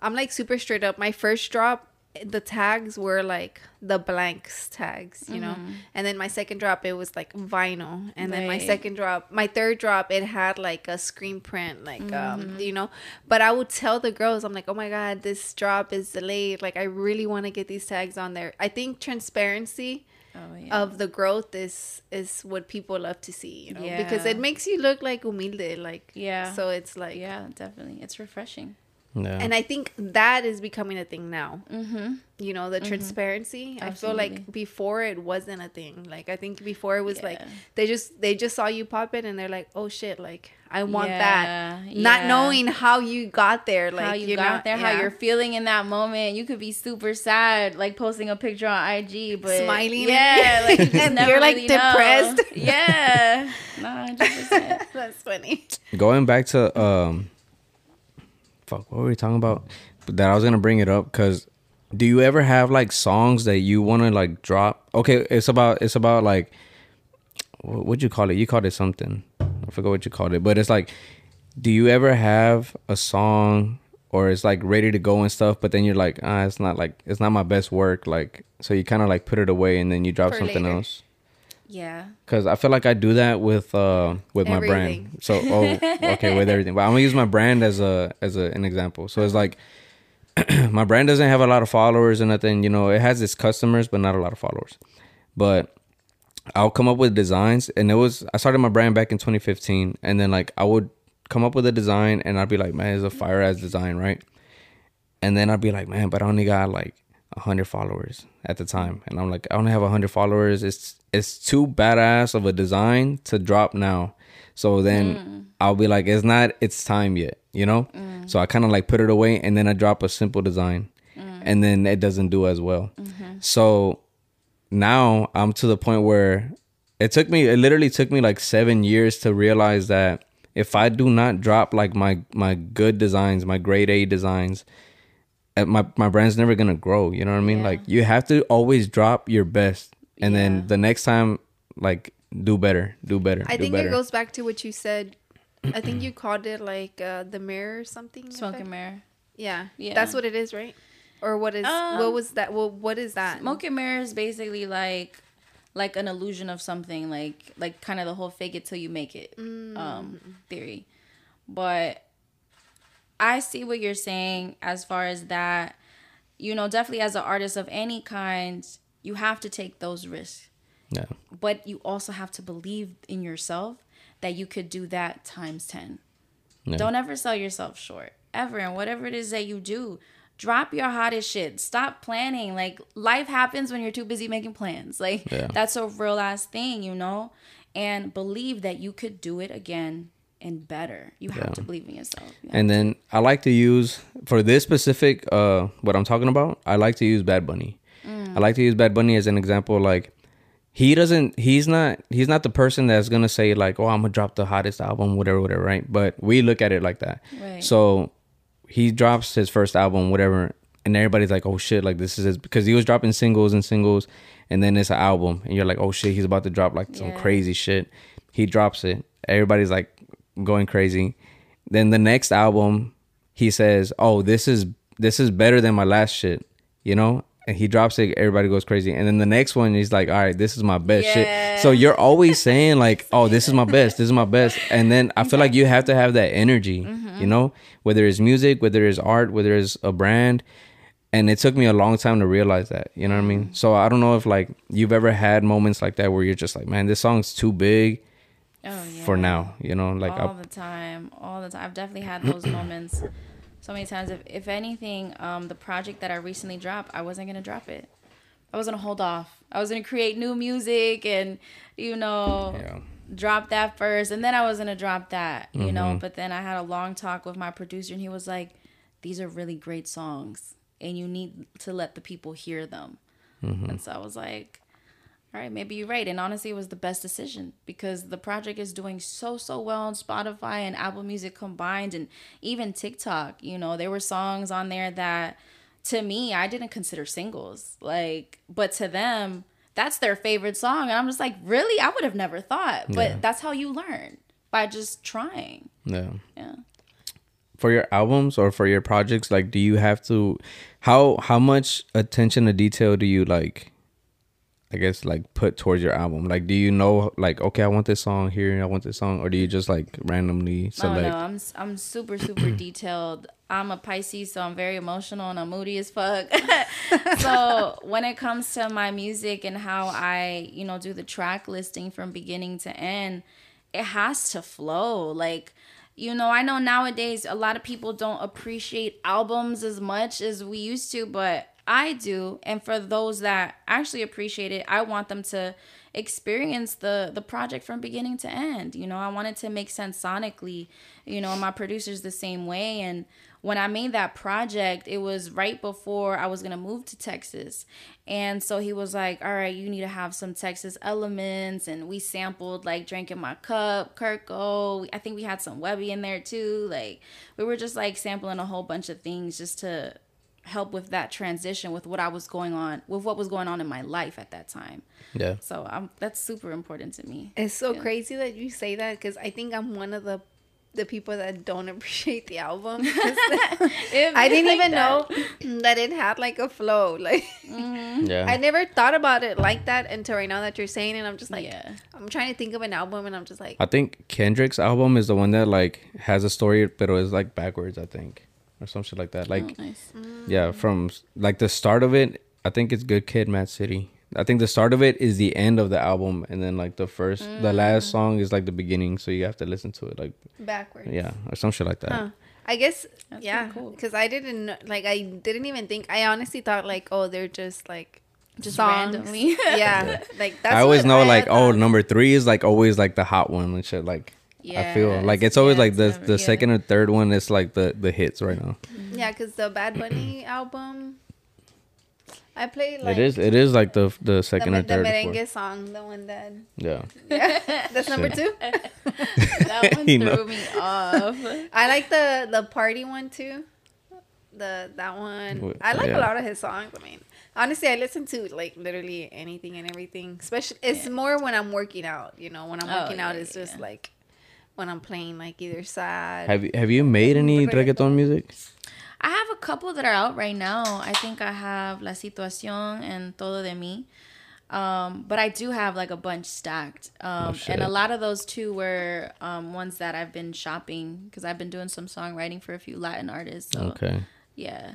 [0.01, 0.99] I'm like super straight up.
[0.99, 1.92] My first drop,
[2.25, 5.57] the tags were like the blanks tags, you know.
[5.95, 8.13] And then my second drop, it was like vinyl.
[8.17, 12.13] And then my second drop, my third drop, it had like a screen print, like
[12.13, 12.91] um, you know.
[13.27, 16.61] But I would tell the girls, I'm like, oh my god, this drop is delayed.
[16.61, 18.53] Like I really want to get these tags on there.
[18.61, 20.81] I think transparency Oh, yeah.
[20.83, 24.67] of the growth is is what people love to see, you know, because it makes
[24.67, 26.53] you look like humilde, like Yeah.
[26.55, 28.03] So it's like yeah, definitely.
[28.03, 28.77] It's refreshing.
[29.15, 31.61] Yeah and I think that is becoming a thing now.
[31.71, 32.15] Mm-hmm.
[32.39, 33.79] You know, the transparency.
[33.81, 36.07] I feel like before it wasn't a thing.
[36.11, 37.41] Like I think before it was like
[37.77, 40.83] they just they just saw you pop it and they're like, oh shit, like I
[40.85, 41.95] want Yeah, that.
[41.97, 45.11] Not knowing how you got there, like how you, you got know, there, how you're
[45.13, 46.35] feeling in that moment.
[46.35, 50.09] You could be super sad, like posting a picture on IG, but Smiling.
[50.09, 51.77] Yeah, like you and you're like, really know.
[51.91, 52.41] depressed.
[52.57, 53.53] Yeah,
[53.83, 54.83] no, hundred percent.
[54.93, 55.67] That's funny.
[55.97, 57.31] going back to um
[58.73, 59.65] fuck what were we talking about?
[60.07, 61.47] That i was gonna bring it up because
[61.97, 64.89] do you ever have like songs that you want to like drop?
[64.95, 66.51] Okay it's about it's about like
[67.61, 68.37] what would you call it?
[68.37, 69.23] You called it something.
[69.41, 70.91] I forgot what you called it but it's like
[71.61, 73.79] do you ever have a song
[74.11, 76.77] or it's like ready to go and stuff but then you're like ah it's not
[76.77, 79.79] like it's not my best work like so you kind of like put it away
[79.81, 80.77] and then you drop For something later.
[80.77, 81.03] else
[81.73, 85.19] Yeah, Cause I feel like I do that with uh with my brand.
[85.23, 85.79] So oh
[86.13, 89.09] okay with everything, but I'm gonna use my brand as a as a, an example.
[89.09, 89.57] So it's like
[90.71, 92.63] my brand doesn't have a lot of followers and nothing.
[92.63, 94.79] You know, it has its customers, but not a lot of followers.
[95.35, 95.75] But
[96.55, 99.97] I'll come up with designs, and it was I started my brand back in 2015,
[100.03, 100.91] and then like I would
[101.31, 103.97] come up with a design, and I'd be like, man, it's a fire ass design,
[103.97, 104.23] right?
[105.23, 106.95] And then I'd be like, man, but I only got like
[107.39, 110.63] hundred followers at the time, and I'm like, I only have hundred followers.
[110.63, 114.15] It's it's too badass of a design to drop now.
[114.55, 115.45] So then mm.
[115.61, 117.89] I'll be like, it's not its time yet, you know.
[117.95, 118.29] Mm.
[118.29, 120.89] So I kind of like put it away, and then I drop a simple design,
[121.17, 121.43] mm.
[121.43, 122.91] and then it doesn't do as well.
[122.97, 123.39] Mm-hmm.
[123.41, 124.01] So
[124.71, 126.53] now I'm to the point where
[126.99, 130.25] it took me it literally took me like 7 years to realize that
[130.55, 134.65] if I do not drop like my my good designs, my grade A designs,
[135.57, 137.59] my my brand's never going to grow, you know what I mean?
[137.59, 137.65] Yeah.
[137.65, 140.41] Like you have to always drop your best and Yeah.
[140.41, 141.39] then the next time
[141.77, 143.45] like do better, do better.
[143.47, 143.89] I do think better.
[143.89, 145.17] it goes back to what you said.
[145.75, 148.31] I think you called it like uh, the mirror or something.
[148.31, 149.03] Smoke and mirror.
[149.37, 149.95] Yeah, Yeah.
[149.95, 150.75] that's what it is, right?
[151.21, 152.53] Or what is Um, what was that?
[152.53, 153.41] Well, what is that?
[153.41, 155.19] Smoke and mirror is basically like
[155.75, 158.89] like an illusion of something, like like kind of the whole fake it till you
[158.89, 159.35] make it
[159.77, 160.85] um theory.
[161.49, 162.03] But
[163.21, 165.77] I see what you're saying as far as that,
[166.39, 168.67] you know, definitely as an artist of any kind,
[169.03, 170.49] you have to take those risks.
[170.91, 171.05] Yeah.
[171.31, 173.79] But you also have to believe in yourself
[174.21, 175.99] that you could do that times 10.
[176.65, 176.77] Yeah.
[176.77, 178.59] Don't ever sell yourself short, ever.
[178.59, 179.99] And whatever it is that you do,
[180.39, 181.61] drop your hottest shit.
[181.61, 182.55] Stop planning.
[182.55, 185.01] Like, life happens when you're too busy making plans.
[185.01, 185.49] Like, Yeah.
[185.53, 187.33] that's a real ass thing, you know?
[187.75, 190.11] And believe that you could do it again
[190.43, 191.13] and better.
[191.19, 191.55] You have Yeah.
[191.55, 192.29] to believe in yourself.
[192.43, 196.61] You And then I like to use for this specific uh what I'm talking about,
[196.67, 197.79] I like to use Bad Bunny.
[198.35, 200.17] I like to use Bad Bunny as an example like
[200.73, 204.09] he doesn't he's not he's not the person that's gonna say like oh i'm gonna
[204.09, 207.63] drop the hottest album whatever whatever right but we look at it like that Right.
[207.63, 208.11] so
[208.69, 210.53] he drops his first album whatever
[210.87, 213.63] and everybody's like oh shit like this is his because he was dropping singles and
[213.63, 214.09] singles
[214.49, 216.89] and then it's an album and you're like oh shit he's about to drop like
[216.97, 217.21] some Yeah.
[217.21, 217.91] crazy shit
[218.33, 219.92] he drops it everybody's like
[220.43, 221.17] going crazy.
[221.71, 222.95] Then the next album
[223.35, 224.67] he says oh this is
[224.99, 226.47] this is better than my last shit
[226.85, 227.25] you know?
[227.47, 228.93] And he drops it everybody goes crazy.
[228.93, 231.61] And then the next one he's like all right this is my best shit.
[231.61, 234.59] So you're always saying like oh this is my best this is my best.
[234.71, 237.21] And then i feel like you have to have that energy mm-hmm.
[237.21, 237.53] you know?
[237.83, 240.43] Whether it's music whether it's art whether it's a brand.
[241.15, 243.47] And it took me a long time to realize that you know what i mean?
[243.47, 243.57] Mm.
[243.57, 246.57] So i don't know if like you've ever had moments like that where you're just
[246.57, 248.03] like man this song's too big
[248.65, 249.05] Oh, yeah.
[249.05, 252.47] for now you know like all the time all the time i've definitely had those
[252.59, 253.03] moments
[253.61, 257.27] so many times if, if anything um the project that i recently dropped i wasn't
[257.27, 257.89] gonna drop it
[258.53, 261.39] i was gonna hold off i was gonna create new music and
[261.77, 262.79] you know yeah
[263.15, 265.75] drop that first and then i was gonna drop that you Mm-hmm.
[265.75, 268.51] know but then i had a long talk with my producer and he was like
[269.03, 272.97] these are really great songs and you need to let the people hear them
[273.45, 273.71] Mm-hmm.
[273.71, 274.61] and so i was like
[275.35, 276.07] all right, maybe you're right.
[276.07, 279.81] And honestly, it was the best decision because the project is doing so, so well
[279.83, 282.09] on Spotify and Apple Music combined, and
[282.43, 283.43] even TikTok.
[283.43, 285.39] You know, there were songs on there that
[285.85, 287.77] to me, I didn't consider singles.
[287.81, 290.83] Like, but to them, that's their favorite song.
[290.83, 291.81] And I'm just like, really?
[291.81, 292.85] I would have never thought.
[292.89, 293.17] But Yeah.
[293.21, 294.19] that's how you learn
[294.51, 295.71] by just trying.
[295.85, 296.57] yeah Yeah.
[297.57, 300.37] for your albums or for your projects like do you have to
[300.81, 303.72] how how much attention to detail do you like
[304.73, 307.87] i guess like put towards your album like do you know like okay i want
[307.87, 311.03] this song here i want this song or do you just like randomly Oh select
[311.13, 313.27] no, I'm s- I'm super super detailed.
[313.51, 316.27] I'm a Pisces, so I'm very emotional and I'm moody as fuck.
[317.19, 321.49] so when it comes to my music and how I, you know, do the track
[321.49, 323.23] listing from beginning to end,
[323.75, 325.11] it has to flow.
[325.13, 325.53] Like,
[325.97, 330.43] you know, I know nowadays a lot of people don't appreciate albums as much as
[330.43, 332.41] we used to, but I do.
[332.43, 335.55] And for those that actually appreciate it, I want them to
[335.95, 338.75] experience the the project from beginning to end.
[338.75, 340.69] You know, I want it to make sense sonically.
[341.05, 343.05] You know, my producer's the same way and
[343.43, 347.67] when I made that project, it was right before I was gonna move to Texas.
[348.07, 351.69] And so he was like, All right, you need to have some Texas elements.
[351.69, 354.89] And we sampled like Drank in My Cup, Kirko.
[354.93, 356.69] I think we had some Webbie in there too.
[356.71, 357.01] Like,
[357.37, 359.97] we were just like sampling a whole bunch of things just to
[360.43, 363.61] help with that transition with what I was going on, with what was going on
[363.61, 364.83] in my life at that time.
[365.15, 367.33] yeah So um, that's super important to me.
[367.37, 370.21] It's so crazy that you say that because I think I'm one of the
[370.75, 372.81] the people that don't appreciate the album.
[372.87, 375.07] I didn't even know
[375.63, 376.97] that it had like a flow.
[376.99, 380.97] Like yeah I never thought about it like that until right now that you're saying
[380.97, 381.05] it.
[381.05, 381.75] I'm just like, Yeah.
[381.95, 384.97] I'm trying to think of an album, and I'm just like, i think kendrick's album
[384.97, 388.27] is the one that like has a story but it's like backwards i think
[388.63, 389.93] or some shit like that oh, like Oh, nice.
[390.27, 390.55] Yeah, mm.
[390.55, 393.91] from like the start of it, I think it's Good Kid, Mad City.
[394.15, 396.77] I think the start of it is the end of the album, and then like
[396.77, 397.55] the first, the mm.
[397.55, 400.91] last song is like the beginning, so you have to listen to it like backwards.
[400.91, 401.93] yeah, or some shit like that.
[401.93, 402.09] Huh.
[402.45, 403.71] I guess That's yeah, pretty cool.
[403.71, 405.87] because I didn't like I didn't even think.
[405.89, 408.03] I honestly thought like, oh, they're just like
[408.41, 408.95] Just songs.
[408.97, 409.37] randomly.
[409.47, 410.55] yeah, like that's.
[410.55, 411.57] I always know I like oh thought.
[411.57, 413.85] number three is like always like the hot one and shit.
[413.85, 416.27] Like I feel Yeah, like it's- it's always yeah, like the never- the yeah.
[416.27, 418.57] second or third one is like the the hits right now.
[418.75, 418.99] Mm-hmm.
[418.99, 420.97] Yeah, because the Bad Bunny album,
[422.35, 424.69] I played like it is it is like the the the, second me- or the
[424.69, 424.87] third.
[424.87, 425.31] or merengue fourth.
[425.31, 428.33] song, the one that Yeah, yeah, that's number two.
[428.41, 430.25] that one You threw know.
[430.25, 431.17] me off.
[431.53, 433.45] I like the the party one too.
[434.37, 435.99] The that one I like yeah.
[435.99, 436.73] a lot of his songs.
[436.79, 437.01] I mean,
[437.37, 440.19] Honestly, I listen to like literally anything and everything.
[440.21, 442.19] Especially, it's more when I'm working out.
[442.19, 443.91] You know, when I'm Oh, working out, yeah, it's just like
[444.55, 446.29] when I'm playing like either sad.
[446.29, 447.95] Have you have you made any Reggaeton.
[447.95, 448.35] music?
[449.01, 450.63] I have a couple that are out right now.
[450.83, 453.85] I think I have La Situación and Todo de Mí.
[454.49, 456.91] Um, but I do have like a bunch stacked.
[457.01, 461.07] Um, Oh, and a lot of those too were um, ones that I've been shopping
[461.07, 463.53] because I've been doing some songwriting for a few Latin artists.
[463.53, 464.03] So Okay.
[464.37, 464.73] yeah.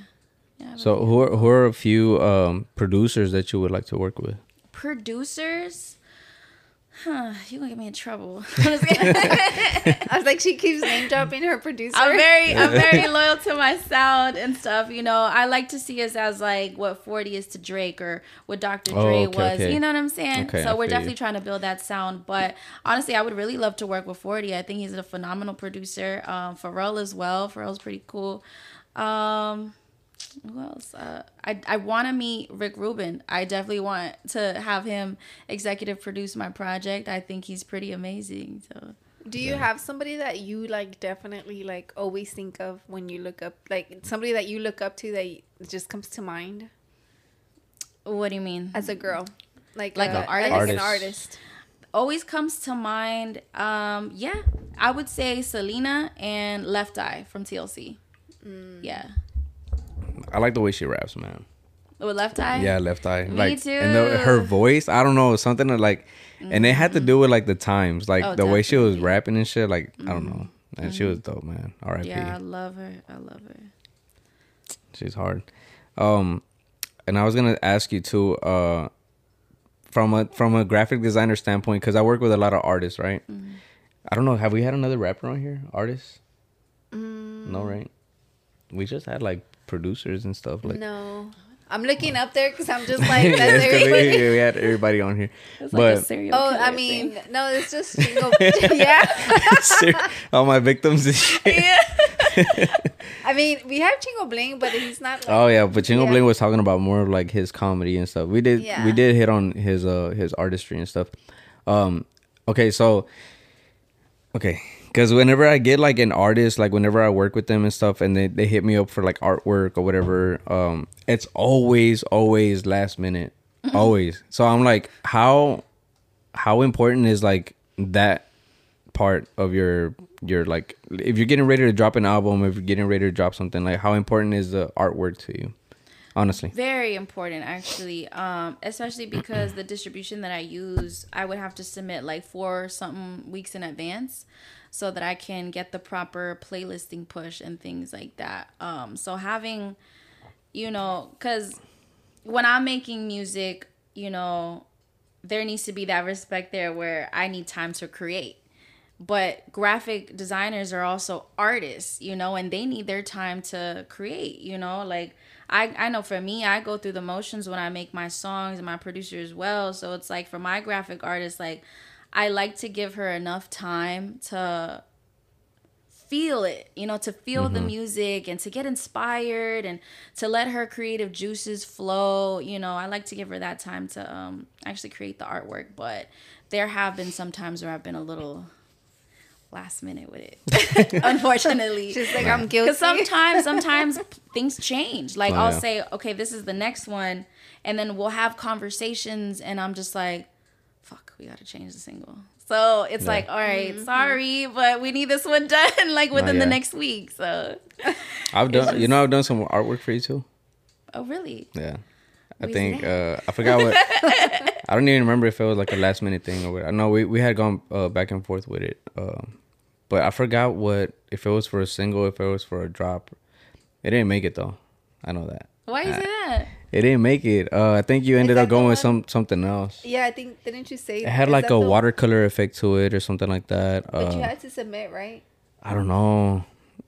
[0.57, 3.97] yeah So who are, who are a few um, producers that you would like to
[3.97, 4.36] work with?
[4.71, 5.97] producers.
[7.04, 8.43] Huh, you're gonna get me in trouble.
[8.58, 11.95] I was like, she keeps name dropping her producer.
[11.95, 14.89] I'm very I'm very loyal to my sound and stuff.
[14.89, 18.24] You know, I like to see us as like what 40 is to Drake or
[18.48, 18.93] what Dr.
[18.95, 19.60] Oh, Dre okay, was.
[19.60, 19.74] okay.
[19.74, 20.48] You know what I'm saying?
[20.48, 21.18] Okay, so I we're definitely you.
[21.18, 22.26] trying to build that sound.
[22.26, 24.56] But honestly, I would really love to work with 40.
[24.56, 26.24] I think he's a phenomenal producer.
[26.26, 27.48] Um, Pharrell as well.
[27.48, 28.43] Pharrell's pretty cool.
[28.95, 29.76] Um,
[30.44, 30.94] who else?
[30.94, 33.24] Uh, I I want to meet Rick Rubin.
[33.30, 35.18] I definitely want to have him
[35.48, 37.08] executive produce my project.
[37.08, 38.64] I think he's pretty amazing.
[38.72, 38.96] So.
[39.30, 43.42] Do you have somebody that you like definitely like always think of when you look
[43.42, 46.70] up like somebody that you look up to that just comes to mind
[48.04, 48.72] What do you mean?
[48.74, 49.26] as a girl?
[49.76, 50.52] Like Like a, an artist?
[50.52, 50.84] Like an Artist.
[50.86, 51.40] artist.
[51.94, 54.42] always comes to mind um yeah
[54.78, 57.98] i would say selena and left eye from tlc
[58.46, 58.80] Mm.
[58.84, 59.06] yeah
[60.34, 61.45] I like the way she raps, man.
[61.99, 63.25] with left eye Yeah, left eye.
[63.25, 66.05] Me like and the, her voice, I don't know, something that like
[66.39, 68.97] and it had to do with like the times, like Oh, the way she was
[68.99, 70.47] rapping and shit, like I don't know.
[70.78, 71.73] And she was dope, man.
[71.82, 72.07] R.I.P.
[72.09, 73.55] yeah i love her i love her
[74.93, 75.43] She's hard.
[75.97, 76.41] Um,
[77.07, 78.89] and I was gonna ask you too, uh,
[79.91, 82.99] from a from a graphic designer standpoint, because I work with a lot of artists,
[82.99, 83.23] right?
[84.09, 84.36] I don't know.
[84.38, 85.61] Have we had another rapper on here?
[85.73, 86.19] Artists?
[86.91, 87.89] No, right?
[88.72, 90.63] We just had like producers and stuff.
[90.63, 91.32] Like, no.
[91.70, 94.18] I'm looking up there because I'm just like, Yes, that's 'cause everybody.
[94.24, 96.76] we, we had everybody on here, it's like a but serial Oh, killer I thing.
[97.13, 98.32] mean, no, it's just jingle.
[98.72, 100.07] yeah.
[100.32, 101.63] all my victims and shit.
[103.26, 105.28] I mean, we have Chingo Bling, but he's not.
[105.28, 106.11] Like, Oh yeah, but Chingo Yeah.
[106.11, 108.30] Bling was talking about more of like his comedy and stuff.
[108.30, 108.86] We did Yeah.
[108.86, 111.09] we did hit on his uh his artistry and stuff.
[111.65, 112.05] Um
[112.47, 113.07] okay, so
[114.36, 114.61] okay,
[114.98, 118.02] cuz whenever I get like an artist, like whenever I work with them and stuff
[118.02, 122.66] and they they hit me up for like artwork or whatever, um it's always always
[122.66, 123.34] last minute.
[123.74, 124.24] always.
[124.30, 125.64] So I'm like how
[126.34, 128.28] how important is like that
[128.93, 129.93] part of your
[130.26, 133.12] your like if you're getting ready to drop an album if you're getting ready to
[133.12, 135.54] drop something like how important is the artwork to you
[136.16, 141.54] honestly very important actually um especially because the distribution that i use i would have
[141.54, 144.26] to submit like four something weeks in advance
[144.78, 148.53] so that i can get the proper playlisting push and things like that.
[148.59, 149.75] Um so having
[150.53, 151.59] you know because
[152.23, 154.67] when i'm making music you know
[155.23, 158.38] there needs to be that respect there where i need time to create.
[158.99, 164.41] But graphic designers are also artists you know and they need their time to create
[164.41, 165.15] you know like
[165.49, 168.59] i i know for me i go through the motions when i make my songs
[168.59, 169.73] and my producer as well.
[169.73, 171.63] So it's like for my graphic artist like
[172.14, 174.84] i like to give her enough time to
[176.08, 179.78] feel it you know to feel the music and to get inspired and
[180.16, 182.72] to let her creative juices flow you know.
[182.76, 186.08] I like to give her that time to um actually create the artwork but
[186.49, 188.45] there have been some times where i've been a little
[189.51, 191.91] last minute with it unfortunately.
[191.93, 192.68] She's like, I'm guilty.
[192.72, 193.97] because sometimes sometimes
[194.34, 195.18] things change.
[195.18, 195.60] Like Oh, i'll yeah.
[195.60, 197.26] say okay this is the next one
[197.66, 200.28] and then we'll have conversations and i'm just like
[200.88, 202.16] fuck we gotta change the single.
[202.48, 203.12] So it's Yeah.
[203.16, 206.44] like all right, sorry but we need this one done like within yeah.
[206.46, 207.60] the next week so.
[208.34, 210.24] I've done you know i've done some artwork for you too?
[210.94, 211.50] Oh really?
[211.54, 211.78] Yeah.
[212.42, 213.76] I Where's think uh i forgot what
[214.70, 216.72] i don't even remember if it was like a last minute thing or what i
[216.72, 219.38] know we, we had gone uh, back and forth with it um
[219.90, 222.70] but i forgot what if it was for a single if it was for a
[222.70, 223.10] drop
[223.84, 224.56] it didn't make it though
[225.04, 225.50] i know that.
[225.66, 228.49] Why you Uh, say that it didn't make it uh i think you ended up
[228.49, 231.59] going with some something else yeah, I think didn't you say It had like a
[231.59, 233.89] watercolor effect to it or something like that.
[233.91, 235.22] But you Uh, had to submit, right?
[235.63, 236.43] I don't know.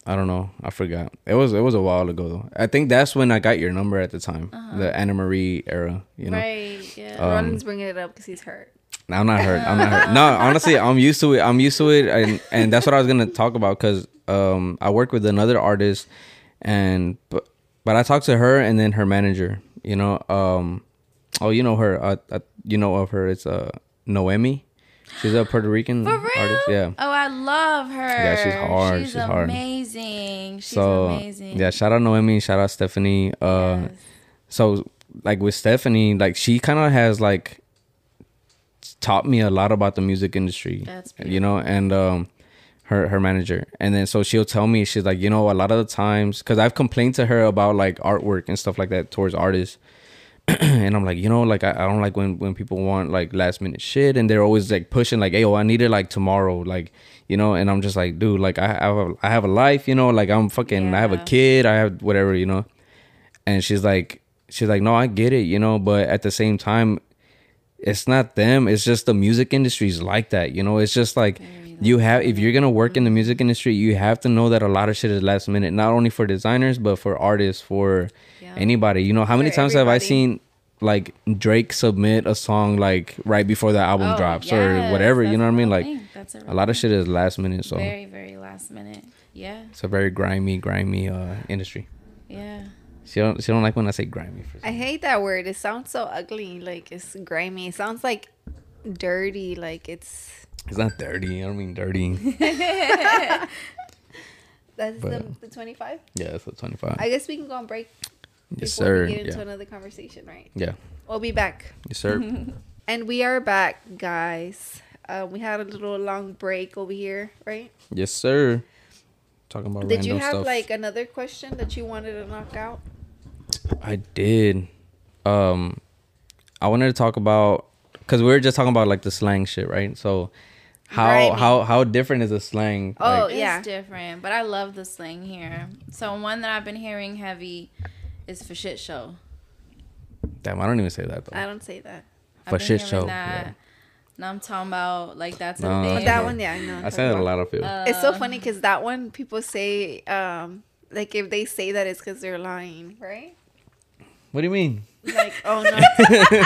[0.06, 0.50] I don't know.
[0.64, 1.14] I forgot.
[1.26, 2.50] It was it was a while ago though.
[2.56, 6.04] I think that's when I got your number at the time, the Anna Marie era.
[6.18, 8.72] You know, right yeah Um, Ronan's bringing it up because he's hurt.
[9.10, 9.62] I'm not hurt.
[9.68, 10.10] I'm not hurt.
[10.20, 11.42] No, honestly, I'm used to it.
[11.42, 14.78] I'm used to it, and and that's what I was gonna talk about because um
[14.82, 16.08] I work with another artist,
[16.62, 17.18] and
[17.86, 19.62] but I talked to her and then her manager.
[19.84, 20.84] You know, um,
[21.42, 22.02] oh, you know her.
[22.04, 23.28] Uh, uh, you know of her.
[23.28, 23.72] It's uh
[24.06, 24.66] Noemi.
[25.22, 26.62] She's a Puerto Rican artist.
[26.70, 26.92] Yeah.
[26.98, 28.08] Oh, I love her.
[28.08, 29.02] Yeah, she's hard.
[29.02, 29.50] She's, She's hard.
[29.50, 30.60] amazing.
[30.60, 31.58] She's so amazing.
[31.58, 33.34] yeah, shout out Noemi, shout out Stephanie.
[33.42, 33.92] Uh, Yes.
[34.50, 34.90] so
[35.24, 37.60] like with Stephanie, like she kind of has like
[39.02, 40.84] taught me a lot about the music industry.
[40.86, 41.34] That's beautiful.
[41.34, 42.28] you know, and um,
[42.90, 45.72] her her manager, and then so she'll tell me she's like, you know, a lot
[45.72, 49.12] of the times because I've complained to her about like artwork and stuff like that
[49.12, 49.78] towards artists.
[50.48, 53.32] and I'm like, you know, like I, I don't like when when people want like
[53.32, 56.10] last minute shit, and they're always like pushing like, hey, oh, I need it like
[56.10, 56.92] tomorrow, like
[57.28, 59.88] you know, and I'm just like, dude, like I have a, I have a life,
[59.88, 62.66] you know, like I'm fucking, I have a kid, I have whatever, you know,
[63.46, 66.58] and she's like, she's like, no, I get it, you know, but at the same
[66.58, 67.00] time,
[67.78, 71.40] it's not them, it's just the music industry's like that, you know, it's just like.
[71.82, 74.62] You have if you're gonna work in the music industry, you have to know that
[74.62, 78.10] a lot of shit is last minute, not only for designers but for artists, for
[78.42, 78.54] Yeah.
[78.58, 79.04] anybody.
[79.04, 80.40] You know, how many For times have I seen
[80.82, 85.24] like Drake submit a song like right before the album Oh, drops yes, or whatever?
[85.24, 85.70] You know what i mean?
[85.70, 85.86] Like.
[85.86, 89.04] A a lot of shit is last minute, so very very last minute.
[89.34, 91.88] Yeah, it's a very grimy, grimy uh industry.
[92.28, 92.64] yeah.
[93.06, 94.44] She don't she don't like when I say grimy.
[94.44, 95.48] For I hate that word.
[95.48, 96.60] It sounds so ugly.
[96.60, 97.68] Like it's grimy.
[97.68, 98.28] It sounds like
[98.86, 99.56] dirty.
[99.56, 101.44] Like it's it's not dirty.
[101.44, 102.14] I don't mean dirty.
[104.76, 106.00] that's the, But- the 25.
[106.16, 106.96] yeah, it's the twenty five.
[107.00, 107.90] I guess we can go on break
[108.56, 109.06] Yes, before sir.
[109.06, 110.50] we get into Yeah, another conversation, right?
[110.56, 110.74] yeah.
[111.08, 111.74] We'll be back.
[111.88, 112.22] Yes, sir.
[112.90, 114.82] And we are back, guys.
[115.08, 117.70] Uh, we had a little long break over here, right?
[117.94, 118.64] yes, sir.
[119.48, 120.46] Talking about Did you have stuff.
[120.48, 122.80] like another question that you wanted to knock out?
[123.84, 124.68] I did.
[125.24, 125.78] Um,
[126.60, 129.70] I wanted to talk about because we were just talking about like the slang shit,
[129.70, 129.96] right?
[129.96, 130.32] So,
[130.90, 131.40] how Grimy.
[131.40, 132.98] how how different is the slang?
[133.00, 133.62] Oh, like, It's yeah.
[133.62, 135.70] different, but I love the slang here.
[135.92, 137.72] So one that I've been hearing heavy
[138.28, 139.16] is for shit show.
[140.44, 141.38] damn, I don't even say that though.
[141.40, 142.04] I don't say that.
[142.46, 143.46] I've For been shit show, That.
[143.46, 143.52] yeah.
[144.18, 146.06] Now I'm talking about like that's No, a thing.
[146.06, 146.82] That one, yeah, I know.
[146.84, 147.40] I say that a lot.
[147.40, 147.64] of feel.
[147.64, 151.86] Uh, It's so funny because that one people say, um, like if they say that
[151.88, 153.36] it's because they're lying, right?
[154.32, 154.84] what do you mean?
[155.04, 156.42] Like, oh no.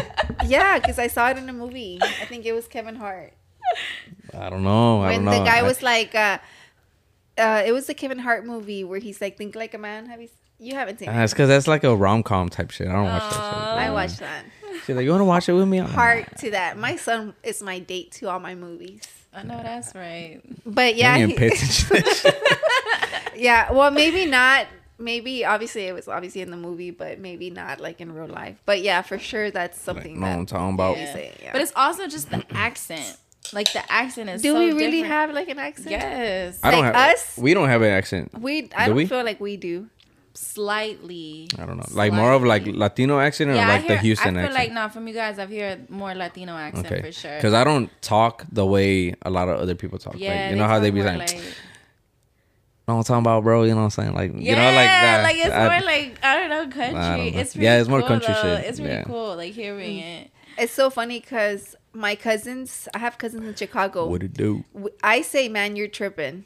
[0.46, 1.98] yeah, because I saw it in a movie.
[2.02, 3.32] I think it was Kevin Hart.
[4.38, 5.00] I don't know.
[5.02, 5.38] I when don't know.
[5.38, 6.38] the guy I- was like, uh,
[7.38, 10.06] uh, it was the Kevin Hart movie where he's like, think like a man.
[10.06, 10.28] Have you?
[10.62, 11.24] You haven't seen Ah, it?
[11.24, 12.86] it's because that's like a rom com type shit.
[12.86, 13.78] I don't watch that shit.
[13.86, 14.44] I watch that.
[14.84, 15.78] She's like, you want to watch it with me?
[15.78, 16.76] I'm like, Heart to that.
[16.76, 19.00] My son is my date to all my movies.
[19.32, 20.40] I know that's right.
[20.66, 22.42] But Yeah, yeah, you he- pay attention to shit.
[23.36, 23.72] yeah.
[23.72, 24.66] Well, maybe not.
[24.98, 28.58] Maybe obviously it was obviously in the movie, but maybe not like in real life.
[28.66, 30.98] But yeah, for sure that's Like, something no, that I'm talking about.
[30.98, 31.32] you say.
[31.42, 31.52] Yeah.
[31.52, 33.16] But it's also just the accent.
[33.52, 34.42] Like the accent is.
[34.42, 35.06] Do so we really different.
[35.06, 35.90] have like an accent?
[35.90, 36.60] Yes.
[36.62, 37.36] I don't like have us?
[37.38, 38.38] We don't have an accent.
[38.38, 39.06] We I Do don't we?
[39.06, 39.88] feel like we do.
[40.34, 41.48] Slightly.
[41.58, 41.86] I don't know.
[41.90, 44.54] Like more of like Latino accent or Yeah, like hear, the Houston I feel accent.
[44.54, 47.02] like no, from you guys, I've heard more Latino accent okay.
[47.02, 47.34] for sure.
[47.36, 50.14] Because I don't talk the way a lot of other people talk.
[50.16, 51.54] yeah, like, you know how they be more saying, like,
[52.86, 54.14] "No, I'm talking about, bro." You know what I'm saying?
[54.14, 55.22] Like, yeah, you know, like that.
[55.24, 56.98] like it's I- more like I don't know, country.
[56.98, 57.40] I don't know.
[57.40, 58.42] It's Yeah, it's more cool, country though.
[58.42, 58.64] shit.
[58.66, 59.02] It's really Yeah.
[59.04, 60.22] cool, like hearing mm.
[60.22, 60.29] it.
[60.60, 64.06] It's so funny because my cousins, I have cousins in Chicago.
[64.06, 64.64] what it do?
[65.02, 66.44] I say, man, you're tripping.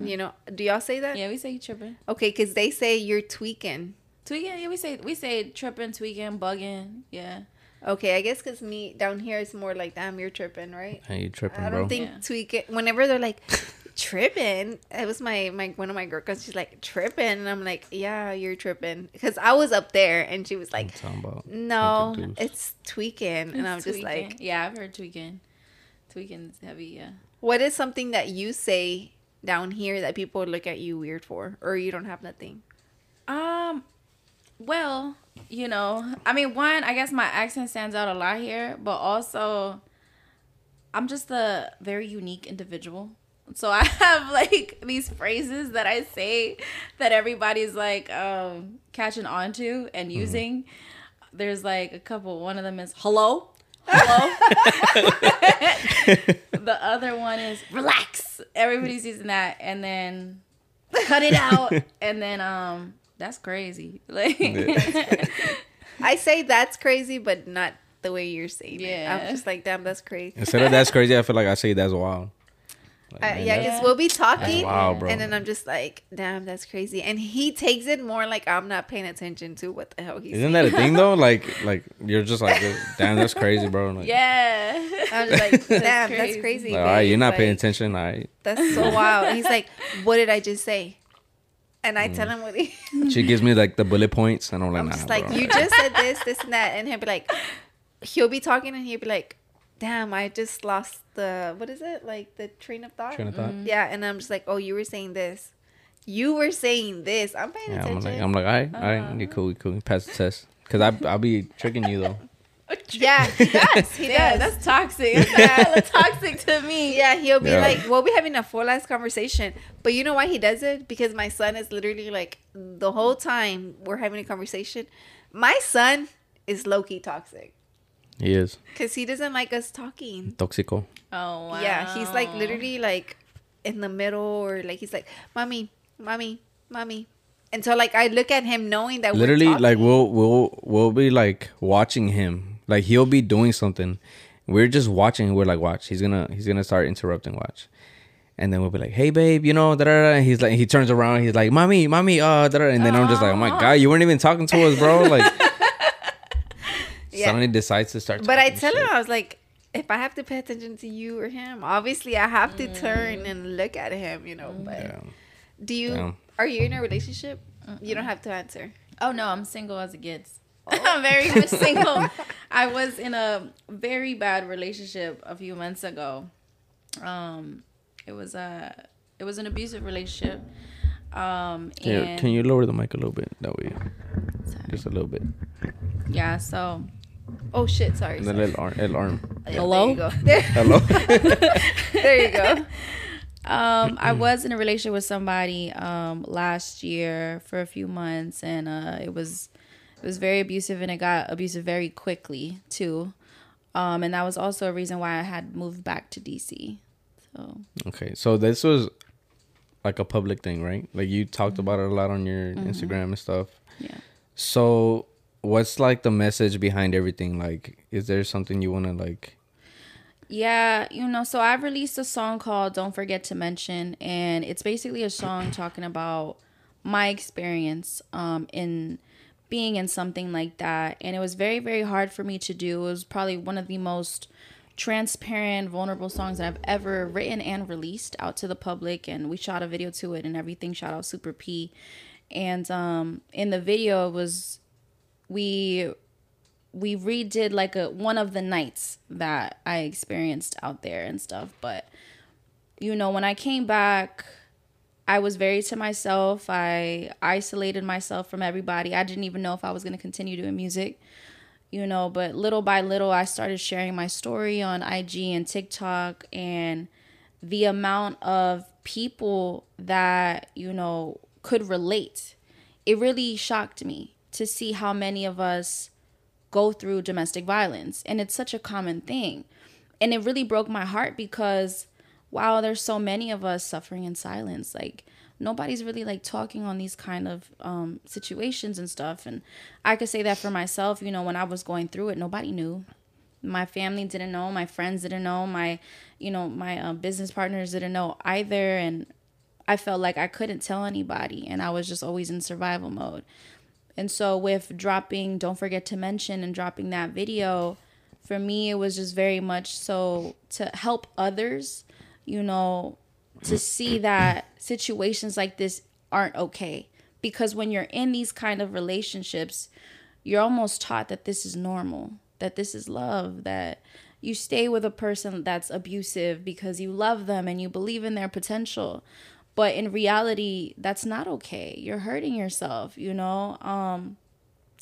[0.00, 1.08] You know, do y'all say that?
[1.16, 1.18] Mm-hmm.
[1.18, 3.94] Yeah, we say you tripping, Okay, because they say you're tweaking.
[4.24, 4.60] tweaking.
[4.60, 7.00] Yeah, we say we say tripping, tweaking, bugging.
[7.10, 7.40] Yeah,
[7.84, 11.02] Okay, I guess because me down here it's more like, damn, you're tripping, right?
[11.08, 12.18] Hey, you tripping, I don't think Yeah.
[12.22, 12.62] tweaking.
[12.68, 13.40] Whenever they're like
[13.96, 16.44] tripping, it was my my one of my girlfriends.
[16.44, 20.46] She's like tripping, and I'm like, yeah, you're tripping, because I was up there, and
[20.46, 20.92] she was like,
[21.46, 22.46] no, Think it does.
[22.46, 25.40] it's tweaking, and I'm It's just like, yeah, I've heard tweaking.
[26.12, 26.86] Tweaking's heavy.
[26.86, 27.10] Yeah.
[27.40, 29.12] what is something that you say
[29.44, 32.62] down here that people look at you weird for, or you don't have nothing?
[33.28, 33.82] Um,
[34.58, 35.16] well,
[35.48, 38.96] you know, I mean, one, I guess my accent stands out a lot here, but
[38.96, 39.80] also,
[40.94, 43.10] I'm just a very unique individual.
[43.54, 46.58] So I have like these phrases that I say
[46.98, 50.64] that everybody's like um, catching on to and using.
[51.32, 52.40] There's like a couple.
[52.40, 53.48] One of them is hello.
[53.86, 54.32] Hello.
[56.52, 58.40] the other one is relax.
[58.54, 60.40] Everybody's using that, and then
[61.06, 64.02] cut it out, and then um, that's crazy.
[64.08, 64.36] Like,
[66.00, 67.72] I say that's crazy, but not
[68.02, 68.88] the way you're saying it.
[68.90, 69.20] Yeah.
[69.20, 70.34] I'm just like, damn, that's crazy.
[70.36, 72.30] Instead of that's crazy, I feel like I say that's wild.
[73.12, 75.08] Like, Uh, man, yeah, because we'll be talking, wild, bro.
[75.10, 77.02] and then I'm just like, damn, that's crazy.
[77.02, 80.36] And he takes it more like I'm not paying attention to what the hell he's
[80.38, 80.70] Isn't saying.
[80.70, 81.14] that a thing though?
[81.22, 82.60] Like, like you're just like,
[82.98, 83.90] damn, that's crazy, bro.
[83.92, 84.74] Like, yeah.
[85.12, 86.40] I'm just like, damn, that's crazy.
[86.40, 86.70] crazy.
[86.72, 87.38] like, all right, you're not babe.
[87.38, 87.94] paying Like, attention.
[87.94, 88.30] All right.
[88.42, 89.26] That's so wild.
[89.28, 89.68] And he's like,
[90.04, 90.96] what did I just say?
[91.84, 92.74] And I tell him what he.
[93.10, 95.36] She gives me like the bullet points, and I'm like, I'm nah, just like, bro.
[95.36, 97.28] you just said this, this, and that, and he'll be like,
[98.02, 99.36] he'll be talking, and he'll be like,
[99.78, 103.14] damn, I just lost the what is it like the train of thought.
[103.14, 103.50] Train of thought.
[103.50, 103.66] Mm-hmm.
[103.66, 105.52] Yeah, and I'm just like, oh, you were saying this.
[106.06, 107.34] You were saying this.
[107.34, 109.14] I'm paying Yeah, I'm like, I'm like, all right, all right, uh-huh.
[109.18, 109.74] you cool, you cool.
[109.74, 110.46] You pass the test.
[110.68, 112.16] Cause I I'll be tricking you though.
[112.90, 113.96] Yeah, he does.
[113.96, 114.38] He Yeah, does.
[114.54, 115.14] that's toxic.
[115.36, 116.96] That's hella toxic to me.
[116.96, 117.60] Yeah, he'll be Yeah.
[117.60, 119.52] like, we'll be having a full ass conversation.
[119.82, 120.88] But you know why he does it?
[120.88, 124.86] Because my son is literally like, the whole time we're having a conversation,
[125.32, 126.08] my son
[126.46, 127.52] is low key toxic.
[128.22, 130.32] He is Because he doesn't like us talking.
[130.38, 130.84] toxico.
[131.12, 131.60] Oh wow.
[131.60, 133.16] Yeah, he's like literally like
[133.64, 137.06] in the middle or like he's like, mommy, mommy, mommy.
[137.52, 140.92] And so like I look at him knowing that Literally, we're like we'll we'll we'll
[140.92, 142.60] be like watching him.
[142.68, 143.98] Like he'll be doing something.
[144.46, 145.34] We're just watching.
[145.34, 145.88] We're like, watch.
[145.88, 147.34] He's gonna he's gonna start interrupting.
[147.34, 147.68] Watch.
[148.38, 150.20] And then we'll be like, "Hey, babe, you know," da, da, da.
[150.20, 152.64] He's like, he turns around, he's like, "Mommy, mommy," uh, da, da.
[152.70, 155.02] and then I'm just like, "Oh my god, you weren't even talking to us, bro!"
[155.02, 155.30] Like,
[157.12, 157.26] Yeah.
[157.26, 158.26] suddenly decides to start.
[158.26, 158.88] But I talking tell him.
[158.90, 159.38] I was like,
[159.74, 162.76] if I have to pay attention to you or him, obviously I have to Mm.
[162.80, 164.52] turn and look at him, you know.
[164.52, 165.00] But Yeah.
[165.64, 166.16] do you, Damn.
[166.38, 167.40] are you in a relationship?
[167.80, 168.72] You don't have to answer.
[169.00, 170.40] Oh no, I'm single as it gets.
[170.68, 172.08] I'm very much single.
[172.50, 176.28] I was in a very bad relationship a few months ago.
[177.02, 177.62] Um,
[178.06, 178.74] it was a
[179.18, 180.40] it was an abusive relationship.
[181.12, 183.28] Um, Here, and can you lower the mic a little bit?
[183.40, 183.72] That way,
[184.46, 184.64] Sorry.
[184.70, 185.22] just a little bit.
[186.08, 186.84] yeah, so
[187.54, 187.96] Oh shit!
[187.96, 188.18] Sorry.
[188.18, 188.52] And then sorry.
[188.52, 189.20] el arm, el arm.
[189.46, 189.86] Yeah, Hello?
[189.86, 190.10] There you go.
[190.22, 190.78] There, Hello.
[191.92, 192.64] there you go.
[193.44, 198.42] um, I was in a relationship with somebody um last year for a few months,
[198.42, 199.48] and uh, it was
[200.02, 203.12] it was very abusive, and it got abusive very quickly too.
[203.74, 206.76] Um, and that was also a reason why I had moved back to DC.
[207.34, 207.56] So
[207.86, 208.88] Okay, so this was
[209.82, 210.88] like a public thing, right?
[210.92, 213.48] Like you talked about it a lot on your Instagram and stuff.
[213.78, 213.96] yeah.
[214.34, 215.06] So,
[215.42, 217.38] what's like the message behind everything?
[217.38, 219.36] Like, is there something you want to like?
[220.28, 224.62] Yeah, you know, so I released a song called Don't Forget to Mention and it's
[224.62, 226.38] basically a song talking about
[226.84, 228.98] my experience um in
[229.48, 232.80] being in something like that and it was very very hard for me to do.
[232.80, 234.28] It was probably one of the most
[234.74, 239.36] transparent, vulnerable songs that I've ever written and released out to the public and we
[239.36, 240.72] shot a video to it and everything.
[240.72, 241.72] Shout out Super P.
[242.30, 244.60] And um in the video it was
[245.32, 245.92] we
[246.72, 251.50] we redid like a one of the nights that I experienced out there and stuff.
[251.60, 251.88] But
[252.80, 254.24] you know, when I came back,
[255.06, 256.48] I was very to myself.
[256.48, 258.94] I isolated myself from everybody.
[258.94, 261.00] I didn't even know if I was going to continue doing music,
[261.70, 266.24] you know, but little by little, I started sharing my story on IG and TikTok,
[266.32, 266.88] and
[267.42, 272.34] the amount of people that, you know, could relate,
[272.86, 275.90] it really shocked me to see how many of us
[276.52, 278.04] go through domestic violence.
[278.06, 279.44] And it's such a common thing.
[280.00, 281.86] And it really broke my heart because
[282.30, 284.74] wow there's so many of us suffering in silence.
[284.74, 285.04] Like
[285.40, 289.26] nobody's really like talking on these kind of um, situations and stuff.
[289.26, 289.42] And
[289.84, 292.52] i could say that for myself you know when i was going through it nobody
[292.52, 292.84] knew.
[293.44, 294.52] My family didn't know.
[294.52, 295.48] My friends didn't know.
[295.48, 295.80] My
[296.18, 298.76] you know my uh, business partners didn't know either.
[298.76, 299.06] And
[299.66, 301.46] i felt like i couldn't tell anybody.
[301.46, 303.24] And i was just always in survival mode
[303.96, 307.76] and so with dropping don't forget to mention and dropping that video
[308.24, 311.84] for me it was just very much so to help others
[312.24, 312.96] you know
[313.42, 316.88] to see that situations like this aren't okay.
[317.20, 319.68] Because when you're in these kind of relationships
[320.24, 323.80] you're almost taught that this is normal that this is love that
[324.20, 328.14] you stay with a person that's abusive because you love them and you believe in
[328.14, 329.02] their potential
[329.54, 331.74] but in reality that's not okay.
[331.78, 333.56] You're hurting yourself you know?
[333.60, 334.16] Um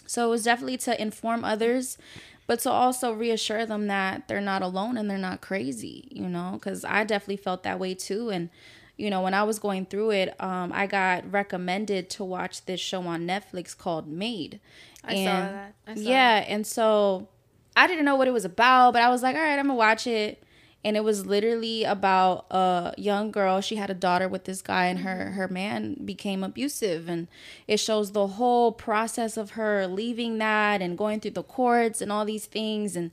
[0.06, 1.98] so it was definitely to inform others
[2.46, 6.52] but to also reassure them that they're not alone and they're not crazy you know?
[6.54, 8.30] Because i definitely felt that way too.
[8.30, 8.50] And
[8.96, 12.80] you know when i was going through it um, i got recommended to watch this
[12.80, 14.60] show on netflix called Maid.
[15.02, 15.74] I saw that.
[15.86, 17.28] I saw yeah and so
[17.74, 19.74] i didn't know what it was about but i was like all right i'm gonna
[19.74, 20.42] watch it
[20.82, 23.60] and it was literally about a young girl.
[23.60, 27.08] She had a daughter with this guy and her her man became abusive.
[27.08, 27.28] And
[27.68, 32.10] it shows the whole process of her leaving that and going through the courts and
[32.10, 32.96] all these things.
[32.96, 33.10] And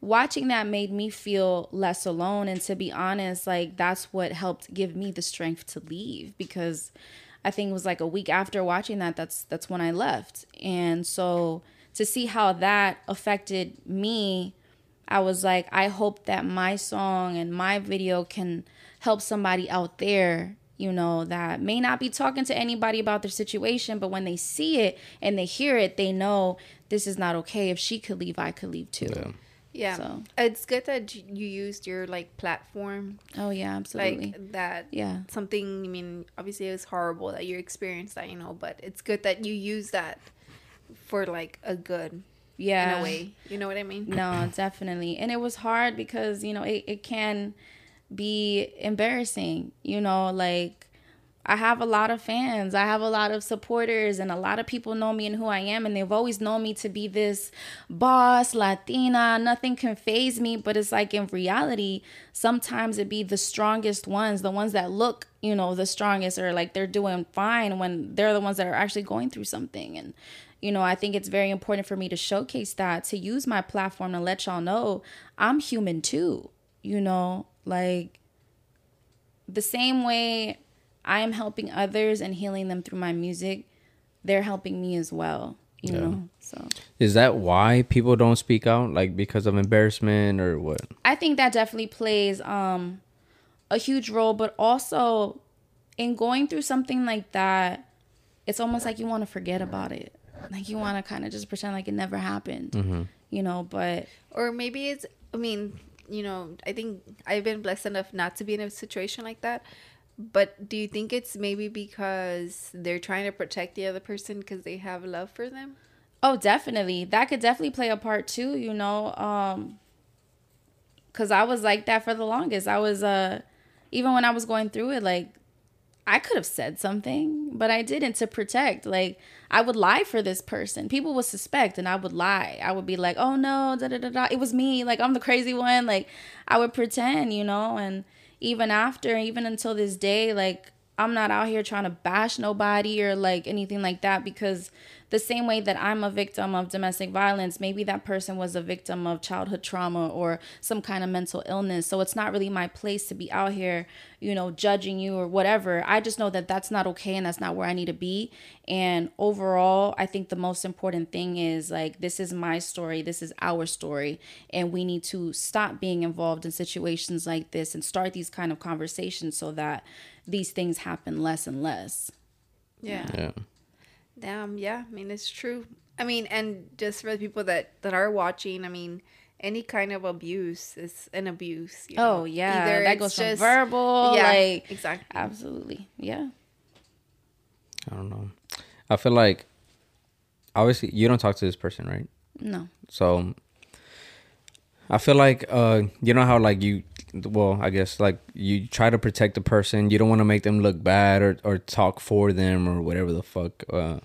[0.00, 2.48] watching that made me feel less alone.
[2.48, 6.90] And to be honest like that's what helped give me the strength to leave because
[7.44, 10.46] i think it was like a week after watching that that's that's when i left.
[10.60, 11.62] And so
[11.94, 14.56] to see how that affected me
[15.08, 18.64] I was like, I hope that my song and my video can
[19.00, 23.30] help somebody out there, you know, that may not be talking to anybody about their
[23.30, 26.56] situation, but when they see it and they hear it, they know
[26.88, 27.70] this is not okay.
[27.70, 29.06] If she could leave, I could leave too.
[29.14, 29.30] Yeah.
[29.76, 29.96] Yeah.
[29.96, 34.26] So- It's good that you you used your like platform Oh, yeah, absolutely.
[34.26, 34.86] like that.
[34.92, 35.22] yeah.
[35.28, 35.84] Something.
[35.84, 39.24] I mean, obviously, it was horrible that you experienced that, you know, but it's good
[39.24, 40.20] that you use that
[41.06, 42.22] for like a good
[42.56, 43.30] yeah in a way.
[43.48, 44.06] You know what I mean?
[44.08, 45.16] No, definitely.
[45.16, 47.54] And it was hard because, you know, it, it can
[48.14, 49.72] be embarrassing.
[49.82, 50.86] You know, like
[51.46, 54.58] I have a lot of fans, I have a lot of supporters, and a lot
[54.58, 55.84] of people know me and who I am.
[55.84, 57.50] And they've always known me to be this
[57.90, 60.56] boss, Latina, nothing can phase me.
[60.56, 62.02] But it's like in reality,
[62.32, 66.52] sometimes it be the strongest ones, the ones that look, you know, the strongest or
[66.52, 69.98] like they're doing fine when they're the ones that are actually going through something.
[69.98, 70.14] And,
[70.64, 73.60] you know, I think it's very important for me to showcase that, to use my
[73.60, 75.02] platform to let y'all know
[75.36, 76.48] I'm human too.
[76.82, 78.18] You know, like
[79.46, 80.58] the same way
[81.04, 83.66] I am helping others and healing them through my music,
[84.24, 85.58] they're helping me as well.
[85.82, 86.00] You Yeah.
[86.00, 86.66] know, so
[86.98, 88.90] Is that why people don't speak out?
[88.90, 90.80] Like because of embarrassment or what?
[91.04, 93.02] I think that definitely plays um
[93.70, 95.42] a huge role, but also
[95.98, 97.86] in going through something like that,
[98.46, 100.14] it's almost like you want to forget about it.
[100.50, 103.08] Like you want to kind of just pretend like it never happened.
[103.30, 105.06] You know, but Or maybe it's.
[105.32, 105.78] I mean,
[106.08, 109.40] you know, I think I've been blessed enough not to be in a situation like
[109.40, 109.64] that.
[110.16, 114.62] But do you think it's maybe because they're trying to protect the other person because
[114.62, 115.74] they have love for them?
[116.22, 117.04] Oh, definitely.
[117.04, 119.12] That could definitely play a part too, you know.
[119.16, 119.80] Um
[121.12, 122.68] cuz I was like that for the longest.
[122.68, 123.40] I was uh
[123.90, 125.28] even when I was going through it like
[126.06, 128.84] I could have said something, but I didn't to protect.
[128.84, 129.18] Like
[129.50, 130.88] I would lie for this person.
[130.88, 132.58] People would suspect and I would lie.
[132.62, 134.28] I would be like, "Oh no, da da da da.
[134.30, 134.84] It was me.
[134.84, 136.08] Like I'm the crazy one." Like
[136.46, 138.04] I would pretend, you know, and
[138.40, 143.02] even after, even until this day, like I'm not out here trying to bash nobody
[143.02, 144.70] or like anything like that because
[145.10, 148.60] the same way that I'm a victim of domestic violence, maybe that person was a
[148.60, 151.86] victim of childhood trauma or some kind of mental illness.
[151.86, 153.86] So it's not really my place to be out here,
[154.20, 155.84] you know, judging you or whatever.
[155.86, 158.30] I just know that that's not okay and that's not where I need to be.
[158.66, 163.22] And overall, I think the most important thing is like, this is my story, this
[163.22, 164.18] is our story.
[164.50, 168.50] And we need to stop being involved in situations like this and start these kind
[168.50, 169.84] of conversations so that
[170.26, 172.10] these things happen less and less.
[172.80, 173.06] Yeah.
[173.14, 173.30] Yeah.
[174.24, 174.84] Damn, yeah.
[174.88, 175.66] I mean, it's true.
[175.98, 179.02] I mean, and just for the people that that are watching, I mean,
[179.38, 181.84] any kind of abuse is an abuse.
[181.90, 182.22] you know?
[182.22, 185.06] Oh yeah, Either that it's goes from verbal, Yeah, like exactly.
[185.14, 186.30] absolutely, yeah.
[187.92, 188.30] I don't know.
[188.88, 189.44] I feel like
[190.56, 192.08] obviously you don't talk to this person, right?
[192.40, 193.34] No, So
[194.88, 198.88] I feel like uh you know how like you well, I guess like you try
[198.90, 202.00] to protect the person, you don't want to make them look bad or or talk
[202.00, 204.00] for them or whatever the fuck uh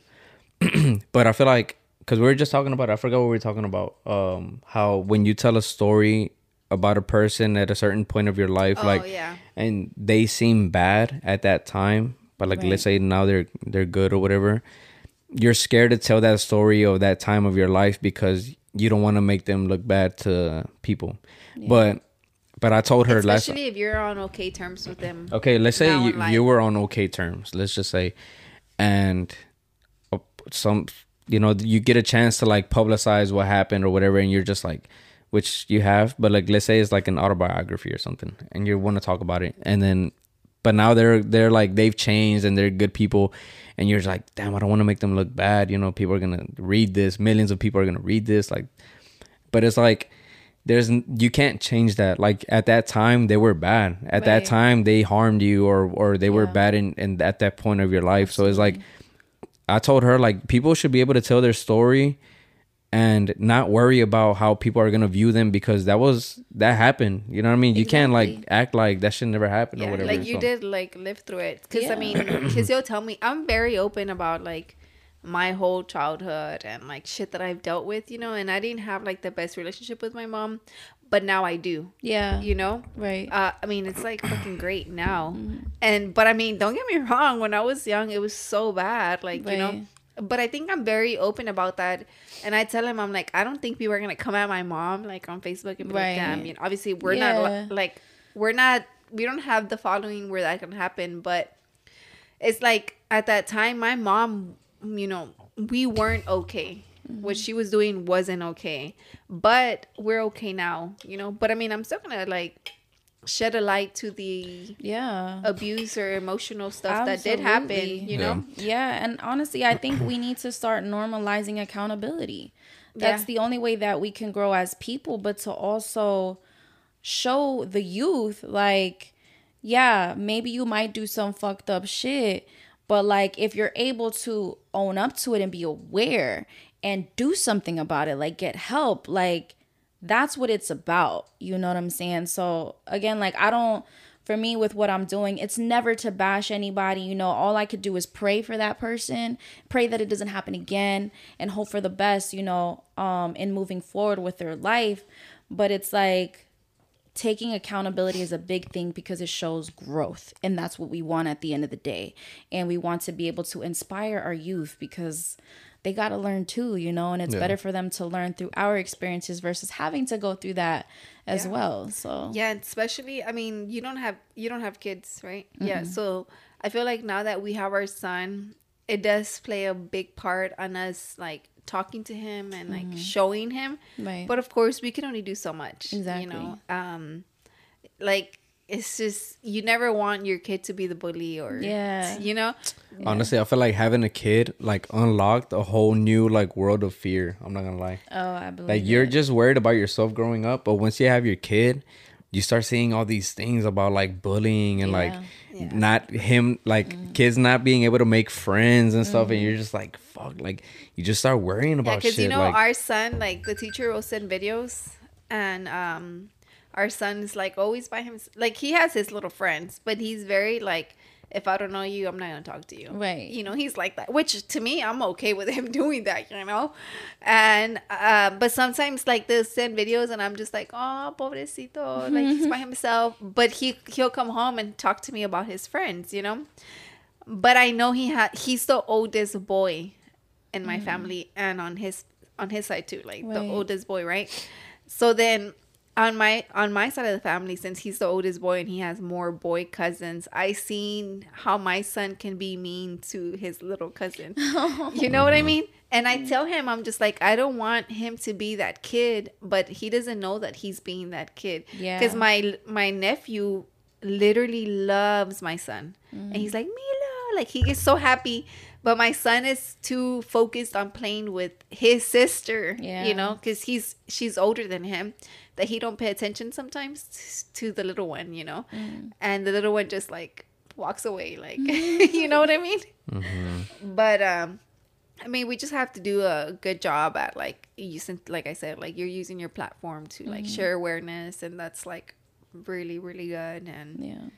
[1.11, 3.39] but I feel like cuz we were just talking about I forgot what we were
[3.39, 6.31] talking about um how when you tell a story
[6.71, 9.35] about a person at a certain point of your life Oh, like yeah.
[9.55, 14.13] and they seem bad at that time but like let's say now they're they're good
[14.13, 14.61] or whatever
[15.31, 19.01] you're scared to tell that story of that time of your life because you don't
[19.01, 21.17] want to make them look bad to people
[21.67, 22.01] but
[22.59, 25.27] but i told her last Especially if you're on okay terms with them.
[25.31, 28.13] okay let's say you, you were on okay terms let's just say
[28.77, 29.35] and
[30.51, 30.85] some
[31.27, 34.43] you know you get a chance to like publicize what happened or whatever and you're
[34.43, 34.89] just like
[35.29, 38.77] which you have but like let's say it's like an autobiography or something and you
[38.77, 40.11] want to talk about it and then
[40.63, 43.31] but now they're they're like they've changed and they're good people
[43.77, 45.91] and you're just like damn i don't want to make them look bad you know
[45.91, 48.65] people are gonna read this millions of people are gonna read this like
[49.51, 50.09] but it's like
[50.65, 54.83] there's you can't change that like at that time they were bad at that time
[54.83, 58.01] they harmed you or or they were bad in, in at that point of your
[58.01, 58.79] life so it's like
[59.69, 62.19] i told her like people should be able to tell their story
[62.91, 67.23] and not worry about how people are gonna view them because that was that happened
[67.29, 69.91] you know what i mean you can't like act like that should never happen or
[69.91, 71.61] whatever like you so- did like live through it.
[71.69, 74.75] Because I mean, because you'll tell me I'm very open about like
[75.21, 78.33] my whole childhood and like shit that I've dealt with, you know.
[78.33, 80.61] And I didn't have like the best relationship with my mom,
[81.09, 81.91] but now I do.
[82.01, 83.27] yeah, You know, right.
[83.31, 85.33] uh, I mean, it's like fucking great now.
[85.35, 85.57] Mm-hmm.
[85.81, 87.39] And but I mean, don't get me wrong.
[87.39, 89.23] When I was young, it was so bad.
[89.23, 89.85] Like you know.
[90.21, 92.05] But I think I'm very open about that,
[92.43, 94.63] and I tell him I'm like I don't think people are gonna come at my
[94.63, 96.15] mom like on Facebook and be like, Right.
[96.15, 97.39] "Damn, you know, obviously we're Yeah.
[97.39, 98.01] not like
[98.35, 101.55] we're not we don't have the following where that can happen." But
[102.41, 106.83] it's like at that time, my mom, you know, we weren't okay.
[107.09, 108.95] What she was doing wasn't okay,
[109.29, 111.31] but we're okay now, you know.
[111.31, 112.71] But I mean, I'm still gonna like
[113.25, 115.41] shed a light to the yeah.
[115.43, 118.11] abuse or emotional stuff that did happen, Absolutely.
[118.11, 118.43] you know.
[118.55, 122.53] Yeah, and honestly, I think we need to start normalizing accountability.
[122.95, 123.25] That's Yeah.
[123.25, 126.39] the only way that we can grow as people, but to also
[127.01, 129.13] show the youth like
[129.61, 132.47] yeah, maybe you might do some fucked up shit,
[132.87, 136.47] but like if you're able to own up to it and be aware
[136.83, 139.07] and do something about it, like get help.
[139.07, 139.55] Like
[140.01, 141.27] that's what it's about.
[141.39, 142.27] You know what I'm saying?
[142.27, 143.85] So again, like I don't
[144.29, 147.01] for me with what I'm doing, it's never to bash anybody.
[147.01, 150.27] You know, all I could do is pray for that person, pray that it doesn't
[150.27, 154.55] happen again, and hope for the best, you know, um, in moving forward with their
[154.55, 155.03] life.
[155.49, 156.45] But it's like
[157.15, 160.33] taking accountability is a big thing because it shows growth.
[160.43, 162.13] And that's what we want at the end of the day.
[162.51, 165.37] And we want to be able to inspire our youth because
[165.83, 167.39] they got to learn too, you know, and it's Yeah.
[167.39, 170.87] better for them to learn through our experiences versus having to go through that
[171.25, 171.51] as Yeah.
[171.51, 171.89] well.
[171.89, 175.47] So, Yeah, especially I mean, you don't have you don't have kids, right?
[175.59, 175.83] Yeah.
[175.83, 176.27] So
[176.61, 178.55] I feel like now that we have our son,
[178.87, 183.51] it does play a big part on us like talking to him and like showing
[183.51, 183.77] him.
[183.97, 184.25] Right.
[184.27, 185.93] But of course we can only do so much.
[185.93, 186.23] Exactly.
[186.23, 186.59] You know?
[186.67, 187.23] Um
[187.99, 192.17] like it's just you never want your kid to be the bully or Yeah.
[192.19, 192.53] you know?
[193.05, 196.93] Honestly, I feel like having a kid like unlocked a whole new like world of
[196.93, 197.37] fear.
[197.43, 197.99] I'm not gonna lie.
[198.11, 199.07] oh, I believe Like you're it.
[199.07, 201.83] just worried about yourself growing up, but once you have your kid,
[202.31, 205.21] you start seeing all these things about like bullying and like Yeah.
[205.65, 205.69] Yeah.
[205.73, 209.73] not him like kids not being able to make friends and stuff, and you're just
[209.73, 210.61] like fuck, like
[210.95, 212.23] you just start worrying Yeah, about because shit.
[212.23, 214.89] you know like our son, like the teacher will send videos,
[215.29, 216.29] and um,
[216.79, 218.19] our son's like always by him.
[218.37, 220.95] Like he has his little friends, but he's very like,
[221.29, 222.89] if I don't know you, I'm not gonna talk to you.
[222.91, 223.29] Right.
[223.29, 224.13] You know, he's like that.
[224.13, 226.31] Which to me, I'm okay with him doing that.
[226.31, 226.71] You know,
[227.21, 232.27] and uh, but sometimes like they'll send videos, and I'm just like, oh, pobrecito, like
[232.27, 233.17] he's by himself.
[233.19, 236.13] But he he'll come home and talk to me about his friends.
[236.13, 236.45] You know,
[237.27, 239.91] but I know he had he's the oldest boy
[240.53, 242.05] in my family and on his
[242.39, 244.29] on his side too, like the oldest boy, right?
[244.87, 245.53] So then
[245.99, 248.79] on my on my side of the family, since he's the oldest boy and he
[248.79, 253.89] has more boy cousins, I seen how my son can be mean to his little
[253.89, 254.33] cousin.
[254.93, 255.65] you know what I mean?
[255.91, 259.31] And I tell him, I'm just like, I don't want him to be that kid,
[259.41, 261.65] but he doesn't know that he's being that kid.
[261.73, 261.99] Yeah.
[261.99, 263.65] Because my my nephew
[264.01, 266.37] literally loves my son, and mm.
[266.37, 268.47] he's like Milo, like he gets so happy.
[268.81, 273.05] But my son is too focused on playing with his sister, Yeah.
[273.05, 275.13] you know, because he's she's older than him,
[275.57, 279.11] that he don't pay attention sometimes to the little one, you know, mm.
[279.19, 280.45] and the little one just like
[280.77, 281.57] walks away, like
[282.13, 282.79] you know what I mean.
[283.11, 283.95] Mm-hmm.
[283.95, 284.59] But um,
[285.23, 288.53] I mean, we just have to do a good job at like using, like I
[288.53, 290.53] said, like you're using your platform to like mm-hmm.
[290.53, 292.15] share awareness, and that's like
[292.53, 293.67] really, really good.
[293.67, 294.29] And yeah,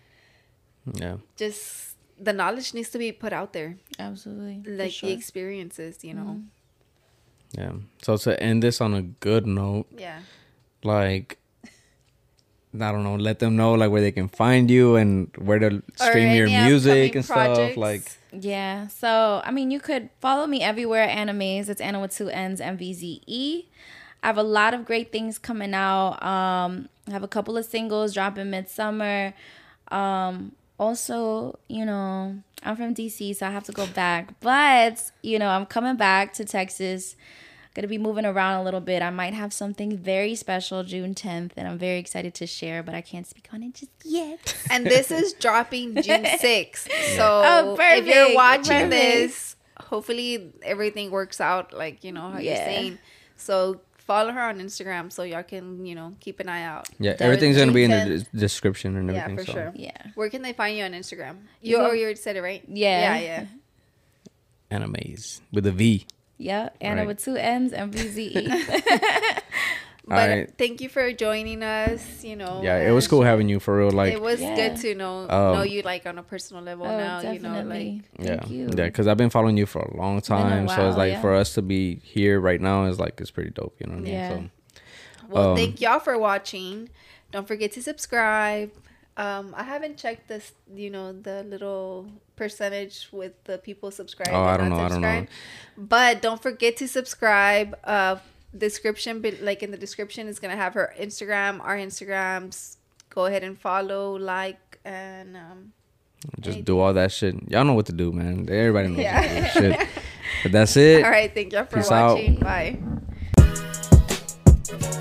[0.93, 4.61] yeah, just the knowledge needs to be put out there, absolutely.
[4.71, 5.09] Like sure.
[5.09, 6.41] the experiences, you know.
[7.57, 7.71] yeah.
[8.03, 10.19] So to end this on a good note, Yeah.
[10.83, 11.37] like
[12.73, 15.67] I don't know, let them know like where they can find you and where to
[15.77, 17.73] Or stream your music and projects.
[17.73, 17.77] stuff.
[17.77, 18.87] Like Yeah.
[18.87, 21.67] So, I mean, you could follow me everywhere at Anna Mvze.
[21.67, 23.65] It's Anna with two N's, M-V-Z-E.
[24.23, 26.21] I have a lot of great things coming out.
[26.23, 29.33] Um, I have a couple of singles dropping midsummer.
[29.91, 34.33] Um, also, you know, I'm from DC, so I have to go back.
[34.41, 37.15] But, you know, I'm coming back to Texas.
[37.73, 39.01] Gonna be moving around a little bit.
[39.01, 42.93] I might have something very special June 10th, and I'm very excited to share, but
[42.95, 44.57] I can't speak on it just yet.
[44.71, 46.89] and this is dropping June 6th.
[47.15, 48.89] So Oh, if you're watching perfect.
[48.91, 52.97] this, hopefully everything works out like, you know, how you're saying.
[53.37, 53.79] So
[54.11, 56.89] follow her on Instagram so y'all can, you know, keep an eye out.
[56.99, 59.15] yeah, That everything's was gonna be in the des- description and everything.
[59.15, 59.45] Yeah, everything.
[59.45, 59.57] for so.
[59.57, 59.71] sure.
[59.75, 60.01] Yeah.
[60.15, 61.35] Where can they find you on Instagram?
[61.61, 62.63] You, You oh, know- you already said it, right?
[62.67, 63.15] Yeah.
[63.15, 63.45] Yeah, yeah.
[64.69, 66.05] Anna Mvze with a V.
[66.37, 67.07] Yeah, Anna Right.
[67.07, 68.47] with two M's and V Z E.
[70.07, 70.57] But Alright.
[70.57, 72.61] thank you for joining us, you know.
[72.63, 73.91] Yeah, it was cool having you for real.
[73.91, 74.55] Like it was Yeah.
[74.55, 77.37] good to know Um, know you like on a personal level oh, now, definitely.
[77.37, 78.63] you know, like Thank yeah, you.
[78.75, 80.67] yeah, because I've been following you for a long been a time.
[80.67, 81.21] so it's like yeah.
[81.21, 83.75] for us to be here right now is like it's pretty dope.
[83.79, 84.13] You know what I mean?
[84.13, 84.29] Yeah.
[84.29, 84.43] So
[85.29, 86.89] Well, Um, thank y'all for watching.
[87.31, 88.71] Don't forget to subscribe.
[89.17, 94.31] Um, I haven't checked this, you know, the little percentage with the people subscribed.
[94.33, 95.25] Oh, I don't know, I don't know.
[95.77, 97.77] But don't forget to subscribe.
[97.83, 98.17] Uh,
[98.57, 102.77] description, but like in the description, is gonna have her Instagram, our Instagrams.
[103.09, 105.73] Go ahead and follow, like, and um,
[106.39, 107.35] just do all that shit.
[107.49, 108.47] Y'all know what to do, man.
[108.49, 109.47] Everybody knows yeah.
[109.49, 109.87] shit.
[110.43, 111.03] But that's it.
[111.03, 112.37] All right, thank y'all for Peace watching.
[112.37, 112.79] Out.
[114.79, 114.97] Bye.